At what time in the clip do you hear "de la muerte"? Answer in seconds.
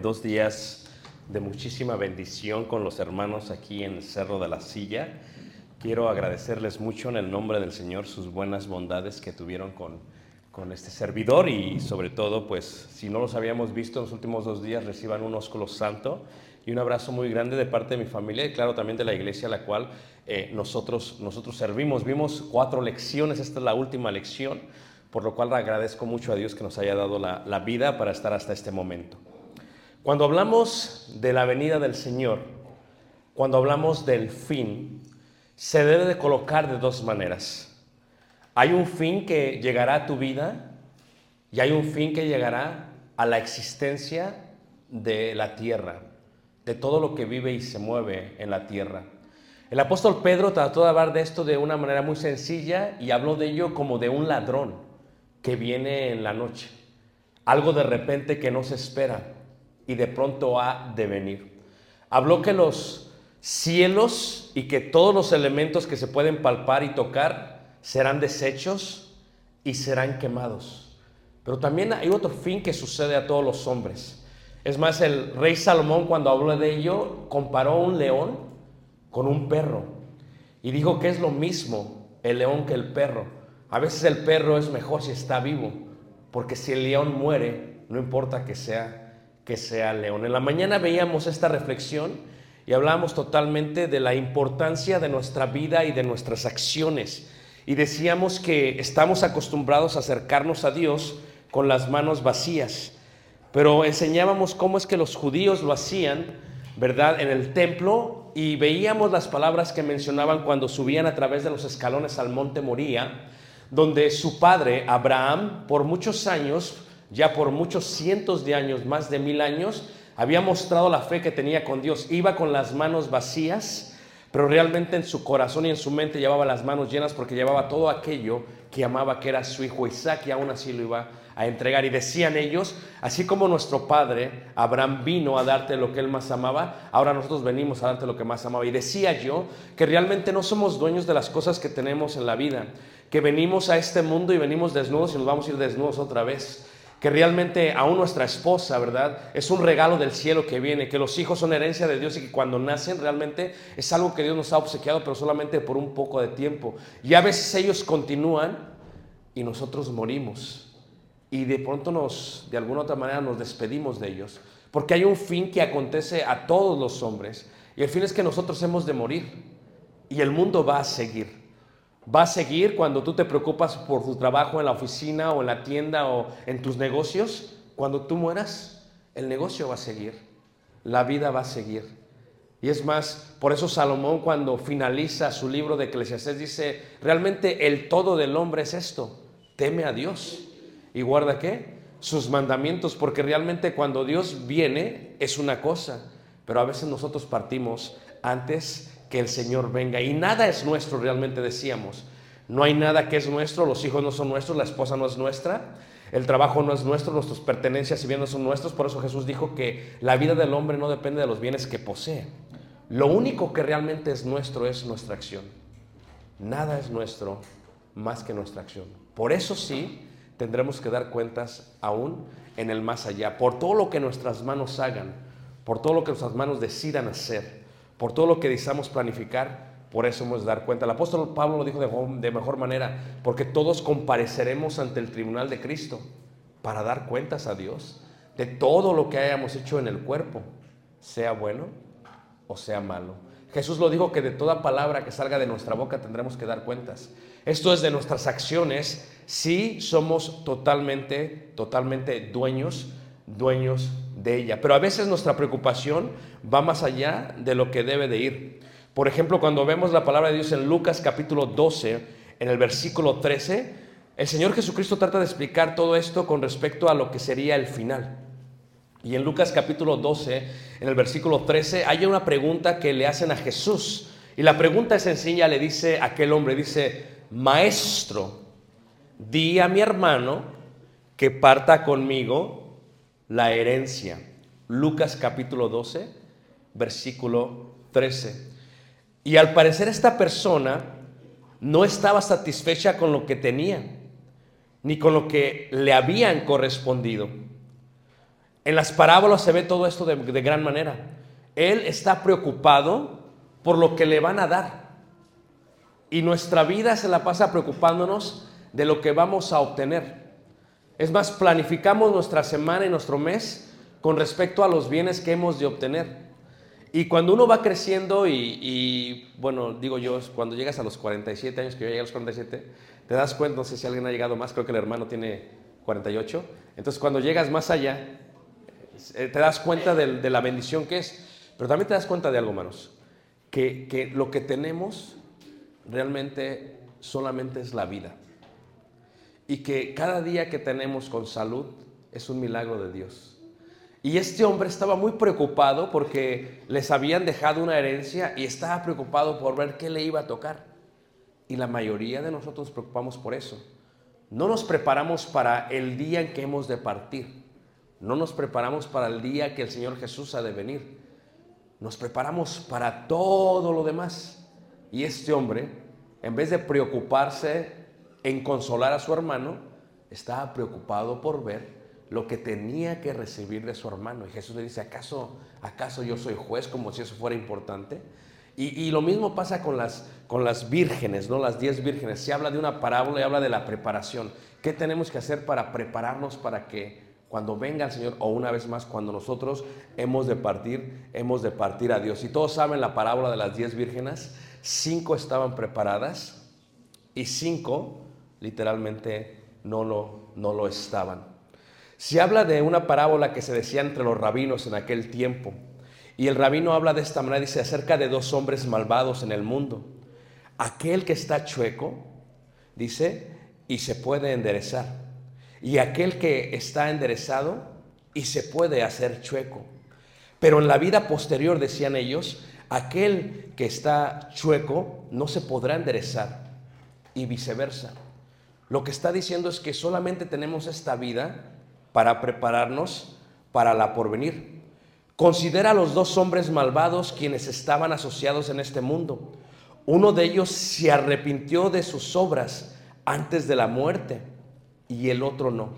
443.48-444.22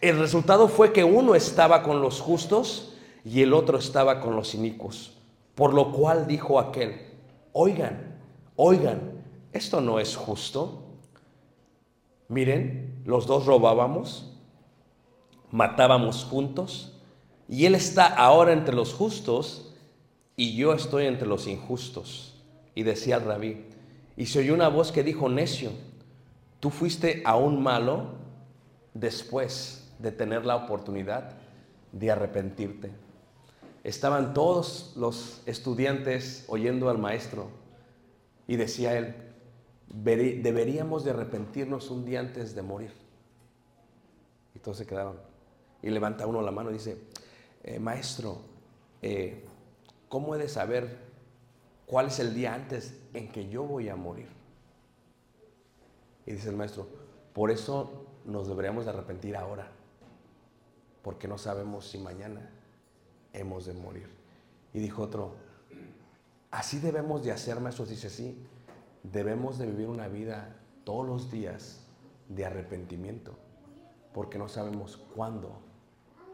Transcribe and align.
El 0.00 0.18
resultado 0.18 0.66
fue 0.66 0.92
que 0.92 1.04
uno 1.04 1.36
estaba 1.36 1.84
con 1.84 2.02
los 2.02 2.20
justos 2.20 2.94
y 3.24 3.42
el 3.42 3.54
otro 3.54 3.78
estaba 3.78 4.20
con 4.20 4.34
los 4.34 4.54
inicuos. 4.54 5.16
Por 5.54 5.72
lo 5.72 5.92
cual 5.92 6.26
dijo 6.26 6.58
aquel, 6.58 7.00
oigan, 7.52 8.18
oigan, 8.56 9.22
esto 9.52 9.80
no 9.80 10.00
es 10.00 10.16
justo. 10.16 10.83
Miren, 12.28 13.02
los 13.04 13.26
dos 13.26 13.46
robábamos, 13.46 14.32
matábamos 15.50 16.24
juntos, 16.24 16.92
y 17.48 17.66
Él 17.66 17.74
está 17.74 18.06
ahora 18.06 18.52
entre 18.52 18.74
los 18.74 18.94
justos 18.94 19.74
y 20.36 20.56
yo 20.56 20.72
estoy 20.72 21.06
entre 21.06 21.28
los 21.28 21.46
injustos. 21.46 22.42
Y 22.74 22.82
decía 22.82 23.16
el 23.16 23.24
rabí, 23.24 23.66
Y 24.16 24.26
se 24.26 24.38
oyó 24.38 24.54
una 24.54 24.68
voz 24.68 24.92
que 24.92 25.02
dijo, 25.02 25.28
necio, 25.28 25.70
tú 26.60 26.70
fuiste 26.70 27.22
aún 27.26 27.62
malo 27.62 28.14
después 28.94 29.92
de 29.98 30.12
tener 30.12 30.46
la 30.46 30.54
oportunidad 30.56 31.32
de 31.92 32.10
arrepentirte. 32.12 32.92
Estaban 33.82 34.32
todos 34.32 34.92
los 34.96 35.42
estudiantes 35.46 36.44
oyendo 36.48 36.88
al 36.88 36.98
maestro 36.98 37.48
y 38.46 38.56
decía 38.56 38.96
él, 38.96 39.06
"Veri- 39.06 39.33
deberíamos 39.88 41.04
de 41.04 41.10
arrepentirnos 41.10 41.90
un 41.90 42.04
día 42.04 42.20
antes 42.20 42.54
de 42.54 42.62
morir. 42.62 42.92
Y 44.54 44.58
todos 44.58 44.78
se 44.78 44.86
quedaron. 44.86 45.18
Y 45.82 45.90
levanta 45.90 46.26
uno 46.26 46.40
la 46.42 46.50
mano 46.50 46.70
y 46.70 46.74
dice, 46.74 46.98
"Eh, 47.62 47.78
maestro, 47.78 48.38
eh, 49.02 49.44
¿cómo 50.08 50.34
he 50.34 50.38
de 50.38 50.48
saber 50.48 50.98
cuál 51.86 52.06
es 52.06 52.18
el 52.18 52.34
día 52.34 52.54
antes 52.54 52.98
en 53.12 53.30
que 53.30 53.48
yo 53.48 53.64
voy 53.64 53.88
a 53.88 53.96
morir? 53.96 54.28
Y 56.26 56.32
dice 56.32 56.48
el 56.48 56.56
maestro, 56.56 56.88
por 57.32 57.50
eso 57.50 58.06
nos 58.24 58.48
deberíamos 58.48 58.84
de 58.84 58.92
arrepentir 58.92 59.36
ahora, 59.36 59.70
porque 61.02 61.28
no 61.28 61.36
sabemos 61.36 61.86
si 61.86 61.98
mañana 61.98 62.50
hemos 63.32 63.66
de 63.66 63.74
morir. 63.74 64.08
Y 64.72 64.78
dijo 64.78 65.02
otro, 65.02 65.34
así 66.50 66.78
debemos 66.78 67.22
de 67.22 67.32
hacer, 67.32 67.60
maestro, 67.60 67.84
dice 67.84 68.08
sí, 68.08 68.46
debemos 69.04 69.58
de 69.58 69.66
vivir 69.66 69.86
una 69.88 70.08
vida 70.08 70.56
todos 70.82 71.06
los 71.06 71.30
días 71.30 71.80
de 72.28 72.44
arrepentimiento, 72.44 73.32
porque 74.12 74.38
no 74.38 74.48
sabemos 74.48 74.98
cuándo 75.14 75.60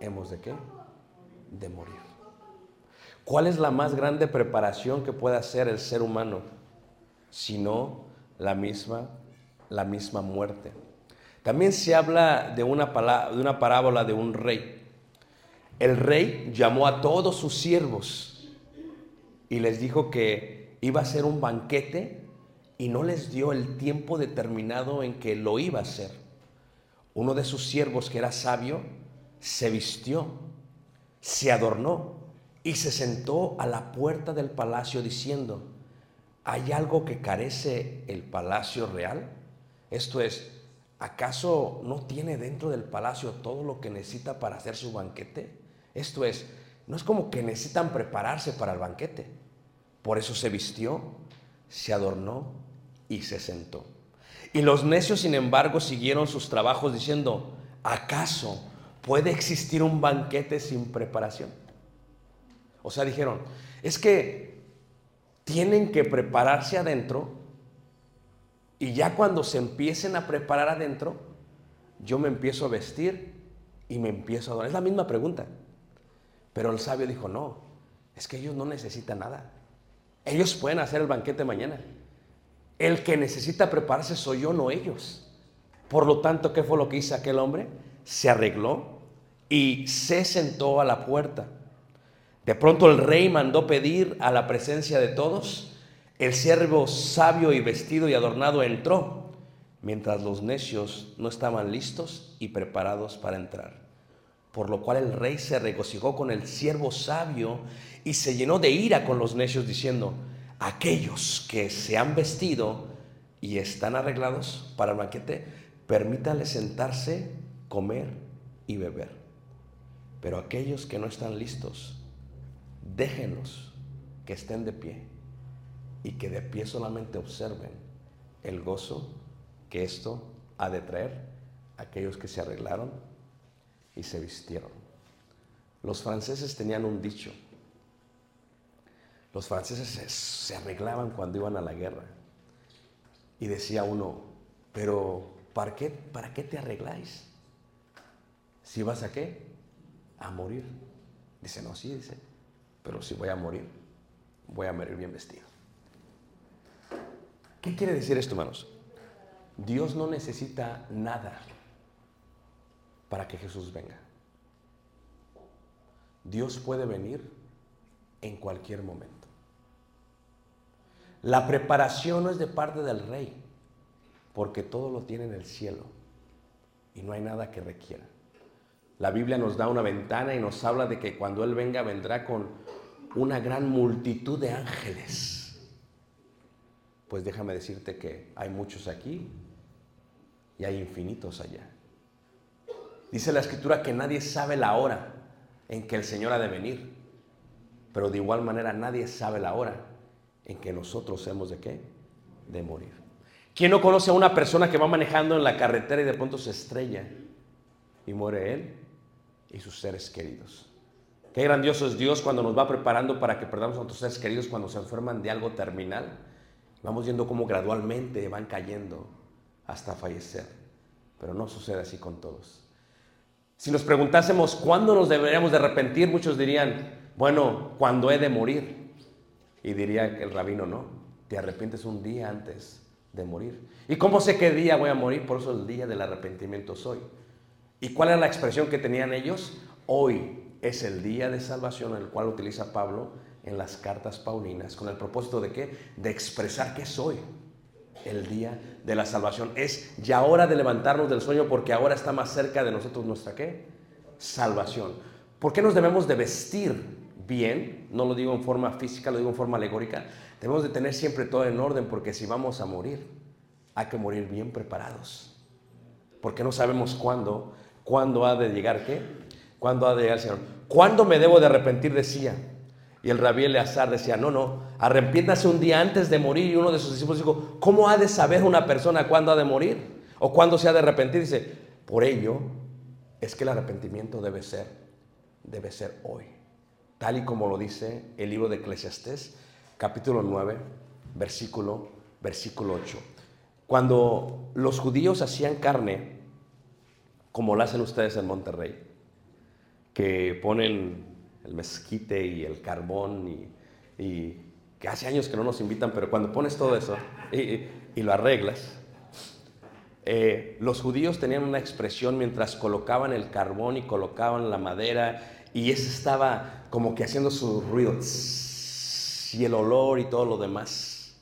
hemos 0.01 0.31
de 0.31 0.41
qué, 0.41 0.55
de 1.51 1.69
morir. 1.69 2.01
¿Cuál 3.25 3.47
es 3.47 3.59
la 3.59 3.71
más 3.71 3.95
grande 3.95 4.27
preparación 4.27 5.05
que 5.05 5.13
puede 5.13 5.37
hacer 5.37 5.69
el 5.69 5.79
ser 5.79 6.01
humano? 6.03 6.41
Sino 7.31 8.05
la 8.39 8.55
misma, 8.55 9.09
la 9.69 9.85
misma 9.85 10.23
muerte. 10.23 10.73
También 11.43 11.73
se 11.73 11.95
habla 11.95 12.53
de 12.55 12.63
una, 12.65 12.93
pala- 12.93 13.31
de 13.31 13.41
una 13.41 13.59
parábola 13.59 14.05
de 14.05 14.13
un 14.13 14.33
rey. 14.35 14.77
El 15.79 15.97
rey 15.97 16.51
llamó 16.55 16.87
a 16.87 17.01
todos 17.01 17.37
sus 17.37 17.55
siervos 17.55 18.49
y 19.49 19.61
les 19.61 19.81
dijo 19.81 20.11
que 20.11 20.77
iba 20.81 21.01
a 21.01 21.03
hacer 21.03 21.25
un 21.25 21.41
banquete 21.41 22.20
y 22.81 22.89
no 22.89 23.03
les 23.03 23.31
dio 23.31 23.53
el 23.53 23.77
tiempo 23.77 24.17
determinado 24.17 25.03
en 25.03 25.21
que 25.21 25.37
lo 25.37 25.59
iba 25.59 25.81
a 25.81 25.83
hacer. 25.83 26.13
Uno 27.13 27.35
de 27.35 27.45
sus 27.45 27.69
siervos, 27.69 28.09
que 28.09 28.17
era 28.17 28.33
sabio, 28.33 28.81
se 29.39 29.69
vistió, 29.69 30.29
se 31.21 31.53
adornó 31.53 32.15
y 32.63 32.77
se 32.77 32.91
sentó 32.91 33.55
a 33.59 33.67
la 33.67 33.93
puerta 33.93 34.33
del 34.33 34.49
palacio 34.49 35.03
diciendo, 35.03 35.63
¿hay 36.43 36.73
algo 36.73 37.05
que 37.05 37.21
carece 37.21 38.03
el 38.07 38.23
palacio 38.23 38.87
real? 38.87 39.29
Esto 39.91 40.23
es, 40.23 40.51
¿acaso 41.01 41.83
no 41.85 42.07
tiene 42.07 42.39
dentro 42.39 42.71
del 42.71 42.85
palacio 42.85 43.33
todo 43.43 43.63
lo 43.63 43.83
que 43.83 43.91
necesita 43.91 44.39
para 44.39 44.57
hacer 44.57 44.75
su 44.75 44.91
banquete? 44.91 45.55
Esto 45.93 46.25
es, 46.25 46.47
no 46.87 46.97
es 46.97 47.05
como 47.05 47.29
que 47.29 47.43
necesitan 47.43 47.93
prepararse 47.93 48.55
para 48.55 48.73
el 48.73 48.79
banquete. 48.79 49.27
Por 50.01 50.17
eso 50.17 50.35
se 50.35 50.49
vistió, 50.49 51.03
se 51.69 51.93
adornó 51.93 52.70
y 53.11 53.23
se 53.23 53.41
sentó. 53.41 53.85
Y 54.55 54.63
los 54.63 54.85
necios, 54.85 55.21
sin 55.21 55.35
embargo, 55.35 55.81
siguieron 55.81 56.27
sus 56.27 56.49
trabajos 56.49 56.95
diciendo, 56.95 57.53
¿acaso 57.83 58.65
puede 59.03 59.31
existir 59.31 59.83
un 59.83 60.01
banquete 60.01 60.61
sin 60.61 60.87
preparación? 60.87 61.51
O 62.83 62.91
sea, 62.91 63.05
dijeron, 63.05 63.41
es 63.83 63.99
que 63.99 64.61
tienen 65.45 65.91
que 65.93 66.05
prepararse 66.05 66.79
adentro 66.79 67.33
y 68.79 68.95
ya 68.95 69.17
cuando 69.17 69.43
se 69.43 69.59
empiecen 69.59 70.15
a 70.15 70.27
preparar 70.27 70.69
adentro, 70.69 71.17
yo 71.99 72.19
me 72.19 72.29
empiezo 72.29 72.65
a 72.65 72.69
vestir 72.69 73.35
y 73.89 73.99
me 73.99 74.09
empiezo 74.09 74.51
a 74.51 74.55
adorar. 74.55 74.69
Es 74.69 74.73
la 74.73 74.81
misma 74.81 75.07
pregunta. 75.07 75.47
Pero 76.53 76.71
el 76.73 76.79
sabio 76.79 77.09
dijo, 77.09 77.29
no, 77.29 77.59
es 78.15 78.29
que 78.29 78.39
ellos 78.39 78.55
no 78.55 78.65
necesitan 78.65 79.19
nada. 79.19 79.51
Ellos 80.25 80.55
pueden 80.55 80.79
hacer 80.79 81.01
el 81.01 81.09
banquete 81.09 81.45
mañana. 81.45 81.81
El 82.81 83.03
que 83.03 83.19
necesita 83.19 83.69
prepararse 83.69 84.17
soy 84.17 84.41
yo, 84.41 84.55
no 84.55 84.71
ellos. 84.71 85.23
Por 85.89 86.07
lo 86.07 86.21
tanto, 86.21 86.55
¿qué 86.55 86.65
fue 86.65 86.79
lo 86.79 86.89
que 86.89 86.97
hizo 86.97 87.15
aquel 87.15 87.39
hombre? 87.39 87.69
Se 88.05 88.31
arregló 88.31 89.01
y 89.51 89.87
se 89.87 90.25
sentó 90.25 90.81
a 90.81 90.87
la 90.87 91.05
puerta. 91.05 91.47
De 92.47 92.55
pronto 92.55 92.91
el 92.91 92.97
rey 92.97 93.29
mandó 93.29 93.67
pedir 93.67 94.17
a 94.19 94.33
la 94.33 94.47
presencia 94.47 94.99
de 94.99 95.09
todos. 95.09 95.77
El 96.19 96.33
siervo 96.33 96.87
sabio 96.87 97.53
y 97.53 97.61
vestido 97.61 98.09
y 98.09 98.15
adornado 98.15 98.63
entró, 98.63 99.31
mientras 99.83 100.23
los 100.23 100.43
necios 100.43 101.13
no 101.19 101.29
estaban 101.29 101.71
listos 101.71 102.35
y 102.39 102.49
preparados 102.49 103.19
para 103.19 103.37
entrar. 103.37 103.75
Por 104.53 104.71
lo 104.71 104.81
cual 104.81 104.97
el 104.97 105.13
rey 105.13 105.37
se 105.37 105.59
regocijó 105.59 106.17
con 106.17 106.31
el 106.31 106.47
siervo 106.47 106.91
sabio 106.93 107.61
y 108.05 108.15
se 108.15 108.37
llenó 108.37 108.59
de 108.59 108.71
ira 108.71 109.05
con 109.05 109.19
los 109.19 109.35
necios, 109.35 109.67
diciendo, 109.67 110.15
aquellos 110.61 111.47
que 111.51 111.71
se 111.71 111.99
han 111.99 112.15
vestido 112.15 112.87
y 113.41 113.59
están 113.59 113.97
arreglados 113.97 114.73
para 114.77 114.93
el 114.93 114.99
banquete, 114.99 115.45
permítanle 115.87 116.47
sentarse, 116.47 117.33
comer 117.69 118.13
y 118.67 118.77
beber. 118.77 119.11
Pero 120.21 120.39
aquellos 120.39 120.85
que 120.85 120.99
no 120.99 121.07
están 121.07 121.39
listos, 121.39 121.97
déjenlos 122.95 123.73
que 124.27 124.35
estén 124.35 124.65
de 124.67 124.75
pie 124.75 125.03
y 126.05 126.13
que 126.13 126.29
de 126.29 126.43
pie 126.43 126.67
solamente 126.67 127.17
observen 127.17 127.71
el 128.43 128.61
gozo 128.61 129.11
que 129.71 129.83
esto 129.83 130.23
ha 130.59 130.69
de 130.69 130.83
traer 130.83 131.27
a 131.79 131.83
aquellos 131.83 132.19
que 132.19 132.29
se 132.29 132.43
arreglaron 132.43 132.91
y 133.97 134.03
se 134.03 134.21
vistieron. 134.21 134.71
Los 135.83 136.03
franceses 136.03 136.55
tenían 136.55 136.85
un 136.85 137.01
dicho. 137.01 137.33
Los 139.33 139.47
franceses 139.47 139.89
se, 140.11 140.57
arreglaban 140.57 141.11
cuando 141.11 141.39
iban 141.39 141.57
a 141.57 141.61
la 141.61 141.73
guerra. 141.73 142.03
Y 143.39 143.47
decía 143.47 143.85
uno, 143.85 144.23
pero 144.73 145.31
¿para 145.53 145.75
qué, 145.77 145.91
¿para 145.91 146.35
qué 146.35 146.43
te 146.43 146.59
arregláis? 146.59 147.25
Si 148.63 148.83
vas 148.83 149.03
a 149.03 149.13
qué? 149.13 149.47
A 150.19 150.31
morir. 150.31 150.65
Dice, 151.41 151.63
no, 151.63 151.75
sí, 151.75 151.95
dice, 151.95 152.17
pero 152.83 153.01
si 153.01 153.15
voy 153.15 153.29
a 153.29 153.37
morir, 153.37 153.67
voy 154.49 154.67
a 154.67 154.73
morir 154.73 154.97
bien 154.97 155.13
vestido. 155.13 155.43
¿Qué 157.61 157.77
quiere 157.77 157.93
decir 157.95 158.19
esto, 158.19 158.33
hermanos? 158.33 158.67
Dios 159.57 159.95
no 159.95 160.07
necesita 160.07 160.87
nada 160.91 161.41
para 163.09 163.29
que 163.29 163.37
Jesús 163.37 163.73
venga. 163.73 163.99
Dios 166.25 166.59
puede 166.59 166.87
venir 166.87 167.31
en 168.23 168.37
cualquier 168.37 168.83
momento. 168.83 169.20
La 171.23 171.47
preparación 171.47 172.25
no 172.25 172.31
es 172.31 172.39
de 172.39 172.47
parte 172.47 172.83
del 172.83 173.07
rey, 173.07 173.35
porque 174.33 174.63
todo 174.63 174.91
lo 174.91 175.03
tiene 175.03 175.25
en 175.25 175.35
el 175.35 175.45
cielo 175.45 175.85
y 176.95 177.03
no 177.03 177.13
hay 177.13 177.21
nada 177.21 177.51
que 177.51 177.61
requiera. 177.61 178.05
La 178.99 179.11
Biblia 179.11 179.37
nos 179.37 179.57
da 179.57 179.69
una 179.69 179.83
ventana 179.83 180.35
y 180.35 180.41
nos 180.41 180.65
habla 180.65 180.87
de 180.87 180.99
que 180.99 181.19
cuando 181.19 181.45
Él 181.45 181.55
venga 181.55 181.83
vendrá 181.83 182.25
con 182.25 182.49
una 183.17 183.41
gran 183.41 183.69
multitud 183.69 184.39
de 184.39 184.51
ángeles. 184.51 185.71
Pues 187.09 187.25
déjame 187.25 187.55
decirte 187.55 187.97
que 187.97 188.33
hay 188.37 188.49
muchos 188.49 188.89
aquí 188.89 189.29
y 190.59 190.65
hay 190.65 190.79
infinitos 190.79 191.41
allá. 191.41 191.69
Dice 193.11 193.33
la 193.33 193.41
escritura 193.41 193.83
que 193.83 193.93
nadie 193.93 194.21
sabe 194.21 194.57
la 194.57 194.75
hora 194.75 195.15
en 195.69 195.87
que 195.87 195.97
el 195.97 196.05
Señor 196.05 196.33
ha 196.33 196.39
de 196.39 196.49
venir, 196.49 196.95
pero 197.93 198.11
de 198.11 198.19
igual 198.19 198.43
manera 198.43 198.73
nadie 198.73 199.07
sabe 199.09 199.41
la 199.41 199.55
hora 199.55 199.90
en 200.51 200.59
que 200.59 200.73
nosotros 200.73 201.25
hemos 201.29 201.51
de 201.51 201.59
qué? 201.59 201.81
De 202.49 202.61
morir. 202.61 202.93
¿Quién 203.55 203.71
no 203.71 203.81
conoce 203.81 204.11
a 204.11 204.15
una 204.15 204.35
persona 204.35 204.69
que 204.69 204.79
va 204.79 204.89
manejando 204.89 205.37
en 205.37 205.45
la 205.45 205.57
carretera 205.57 206.03
y 206.03 206.05
de 206.05 206.15
pronto 206.15 206.39
se 206.39 206.51
estrella 206.51 207.09
y 208.05 208.13
muere 208.13 208.55
él 208.55 208.75
y 209.51 209.61
sus 209.61 209.79
seres 209.79 210.11
queridos? 210.11 210.69
Qué 211.33 211.45
grandioso 211.45 211.87
es 211.87 211.97
Dios 211.97 212.21
cuando 212.21 212.43
nos 212.43 212.59
va 212.59 212.67
preparando 212.67 213.21
para 213.21 213.39
que 213.39 213.47
perdamos 213.47 213.77
a 213.77 213.85
nuestros 213.85 214.01
seres 214.01 214.19
queridos 214.19 214.49
cuando 214.49 214.69
se 214.69 214.79
enferman 214.79 215.23
de 215.23 215.31
algo 215.31 215.51
terminal. 215.51 216.19
Vamos 216.83 217.05
viendo 217.05 217.29
cómo 217.29 217.47
gradualmente 217.47 218.27
van 218.27 218.47
cayendo 218.47 219.07
hasta 219.69 219.95
fallecer. 219.95 220.47
Pero 221.21 221.33
no 221.33 221.47
sucede 221.47 221.83
así 221.83 221.99
con 221.99 222.21
todos. 222.21 222.67
Si 223.57 223.71
nos 223.71 223.83
preguntásemos 223.83 224.57
cuándo 224.57 224.97
nos 224.97 225.09
deberíamos 225.09 225.53
de 225.53 225.59
arrepentir, 225.59 226.09
muchos 226.09 226.37
dirían, 226.37 227.13
bueno, 227.17 227.75
cuando 227.79 228.11
he 228.11 228.19
de 228.19 228.29
morir. 228.29 228.80
Y 229.63 229.75
diría 229.75 230.07
el 230.07 230.33
rabino, 230.33 230.67
no, 230.67 230.87
te 231.29 231.39
arrepientes 231.39 231.85
un 231.85 232.03
día 232.03 232.29
antes 232.29 232.83
de 233.13 233.25
morir. 233.25 233.69
¿Y 233.89 233.97
cómo 233.97 234.21
sé 234.21 234.39
qué 234.39 234.51
día 234.51 234.77
voy 234.77 234.91
a 234.91 234.95
morir? 234.95 235.27
Por 235.27 235.41
eso 235.41 235.53
el 235.53 235.67
día 235.67 235.87
del 235.87 236.01
arrepentimiento 236.01 236.77
soy. 236.77 236.99
¿Y 237.81 237.93
cuál 237.93 238.11
era 238.11 238.19
la 238.19 238.27
expresión 238.27 238.69
que 238.69 238.79
tenían 238.79 239.13
ellos? 239.13 239.59
Hoy 239.87 240.45
es 240.63 240.83
el 240.83 241.03
día 241.03 241.31
de 241.31 241.41
salvación, 241.41 241.97
el 241.97 242.09
cual 242.09 242.29
utiliza 242.29 242.73
Pablo 242.73 243.13
en 243.45 243.57
las 243.57 243.77
cartas 243.77 244.19
paulinas, 244.19 244.77
con 244.77 244.89
el 244.89 244.97
propósito 244.97 245.41
de 245.41 245.51
qué? 245.53 245.77
De 245.97 246.11
expresar 246.11 246.75
que 246.75 246.87
soy. 246.87 247.17
el 248.05 248.27
día 248.29 248.59
de 248.85 248.95
la 248.95 249.05
salvación. 249.05 249.53
Es 249.57 249.95
ya 249.99 250.23
hora 250.23 250.47
de 250.47 250.57
levantarnos 250.57 251.11
del 251.11 251.21
sueño 251.21 251.47
porque 251.49 251.75
ahora 251.75 251.95
está 251.95 252.13
más 252.13 252.33
cerca 252.33 252.65
de 252.65 252.71
nosotros 252.71 253.05
nuestra 253.05 253.35
qué? 253.35 253.67
Salvación. 254.17 254.93
¿Por 255.39 255.53
qué 255.53 255.61
nos 255.61 255.75
debemos 255.75 256.09
de 256.09 256.15
vestir 256.15 257.00
bien? 257.31 257.87
No 257.91 258.05
lo 258.05 258.15
digo 258.15 258.35
en 258.35 258.43
forma 258.43 258.73
física, 258.73 259.11
lo 259.11 259.17
digo 259.17 259.31
en 259.31 259.37
forma 259.37 259.57
alegórica. 259.57 260.05
Debemos 260.41 260.63
de 260.65 260.69
tener 260.69 260.93
siempre 260.93 261.25
todo 261.25 261.47
en 261.47 261.59
orden 261.59 261.87
porque 261.87 262.13
si 262.13 262.27
vamos 262.27 262.61
a 262.61 262.67
morir, 262.67 263.07
hay 263.75 263.87
que 263.87 263.97
morir 263.97 264.29
bien 264.29 264.51
preparados. 264.51 265.41
Porque 266.21 266.45
no 266.45 266.53
sabemos 266.53 266.95
cuándo, 266.95 267.55
cuándo 267.85 268.27
ha 268.27 268.35
de 268.35 268.51
llegar 268.51 268.85
qué, 268.85 269.01
cuándo 269.59 269.87
ha 269.87 269.95
de 269.95 270.03
llegar 270.03 270.19
el 270.19 270.23
Señor. 270.23 270.39
¿Cuándo 270.69 271.05
me 271.07 271.19
debo 271.19 271.41
de 271.41 271.47
arrepentir? 271.47 271.95
Decía. 271.95 272.35
Y 273.03 273.09
el 273.09 273.17
rabí 273.17 273.45
Eleazar 273.45 273.89
decía, 273.89 274.19
no, 274.19 274.31
no, 274.31 274.65
arrepiéntase 274.79 275.49
un 275.49 275.59
día 275.59 275.81
antes 275.81 276.11
de 276.11 276.19
morir. 276.19 276.51
Y 276.51 276.57
uno 276.57 276.73
de 276.73 276.79
sus 276.79 276.93
discípulos 276.93 277.19
dijo, 277.19 277.57
¿cómo 277.61 277.89
ha 277.89 277.97
de 277.97 278.09
saber 278.09 278.43
una 278.43 278.67
persona 278.67 279.09
cuándo 279.09 279.33
ha 279.33 279.37
de 279.37 279.45
morir? 279.45 280.03
O 280.19 280.33
cuándo 280.33 280.59
se 280.59 280.69
ha 280.69 280.73
de 280.73 280.81
arrepentir. 280.81 281.23
Dice, 281.23 281.57
por 281.87 282.05
ello 282.05 282.41
es 283.21 283.35
que 283.35 283.45
el 283.45 283.51
arrepentimiento 283.51 284.21
debe 284.21 284.43
ser, 284.43 284.67
debe 285.45 285.71
ser 285.71 286.01
hoy. 286.03 286.40
Tal 287.01 287.17
y 287.17 287.25
como 287.25 287.49
lo 287.49 287.57
dice 287.57 288.05
el 288.19 288.29
libro 288.29 288.51
de 288.51 288.57
Eclesiastés, 288.57 289.35
capítulo 289.79 290.23
9, 290.23 290.59
versículo, 291.15 291.89
versículo 292.21 292.75
8. 292.75 292.99
Cuando 293.67 294.51
los 294.53 294.79
judíos 294.81 295.23
hacían 295.23 295.55
carne, 295.55 296.19
como 297.33 297.57
lo 297.57 297.63
hacen 297.63 297.81
ustedes 297.81 298.19
en 298.19 298.27
Monterrey, 298.27 298.79
que 299.95 300.39
ponen 300.43 301.07
el 301.43 301.55
mezquite 301.55 302.27
y 302.27 302.45
el 302.45 302.61
carbón 302.61 303.49
y, 303.97 304.37
que 304.79 304.89
hace 304.89 305.07
años 305.07 305.31
que 305.31 305.39
no 305.39 305.45
nos 305.45 305.63
invitan, 305.63 305.93
pero 305.95 306.11
cuando 306.11 306.33
pones 306.33 306.59
todo 306.59 306.77
eso 306.77 306.99
y, 307.33 307.65
y 307.99 308.03
lo 308.03 308.13
arreglas, 308.13 308.79
eh, 310.05 310.59
los 310.61 310.83
judíos 310.83 311.19
tenían 311.19 311.45
una 311.45 311.59
expresión 311.59 312.19
mientras 312.19 312.57
colocaban 312.57 313.15
el 313.15 313.31
carbón 313.31 313.79
y 313.79 313.83
colocaban 313.85 314.51
la 314.51 314.59
madera 314.59 315.47
y 315.55 315.71
ese 315.71 315.89
estaba 315.89 316.60
como 316.71 316.95
que 316.95 317.05
haciendo 317.05 317.31
su 317.31 317.61
ruido 317.61 317.95
y 319.33 319.45
el 319.45 319.55
olor 319.55 319.99
y 319.99 320.05
todo 320.05 320.25
lo 320.25 320.39
demás. 320.39 321.15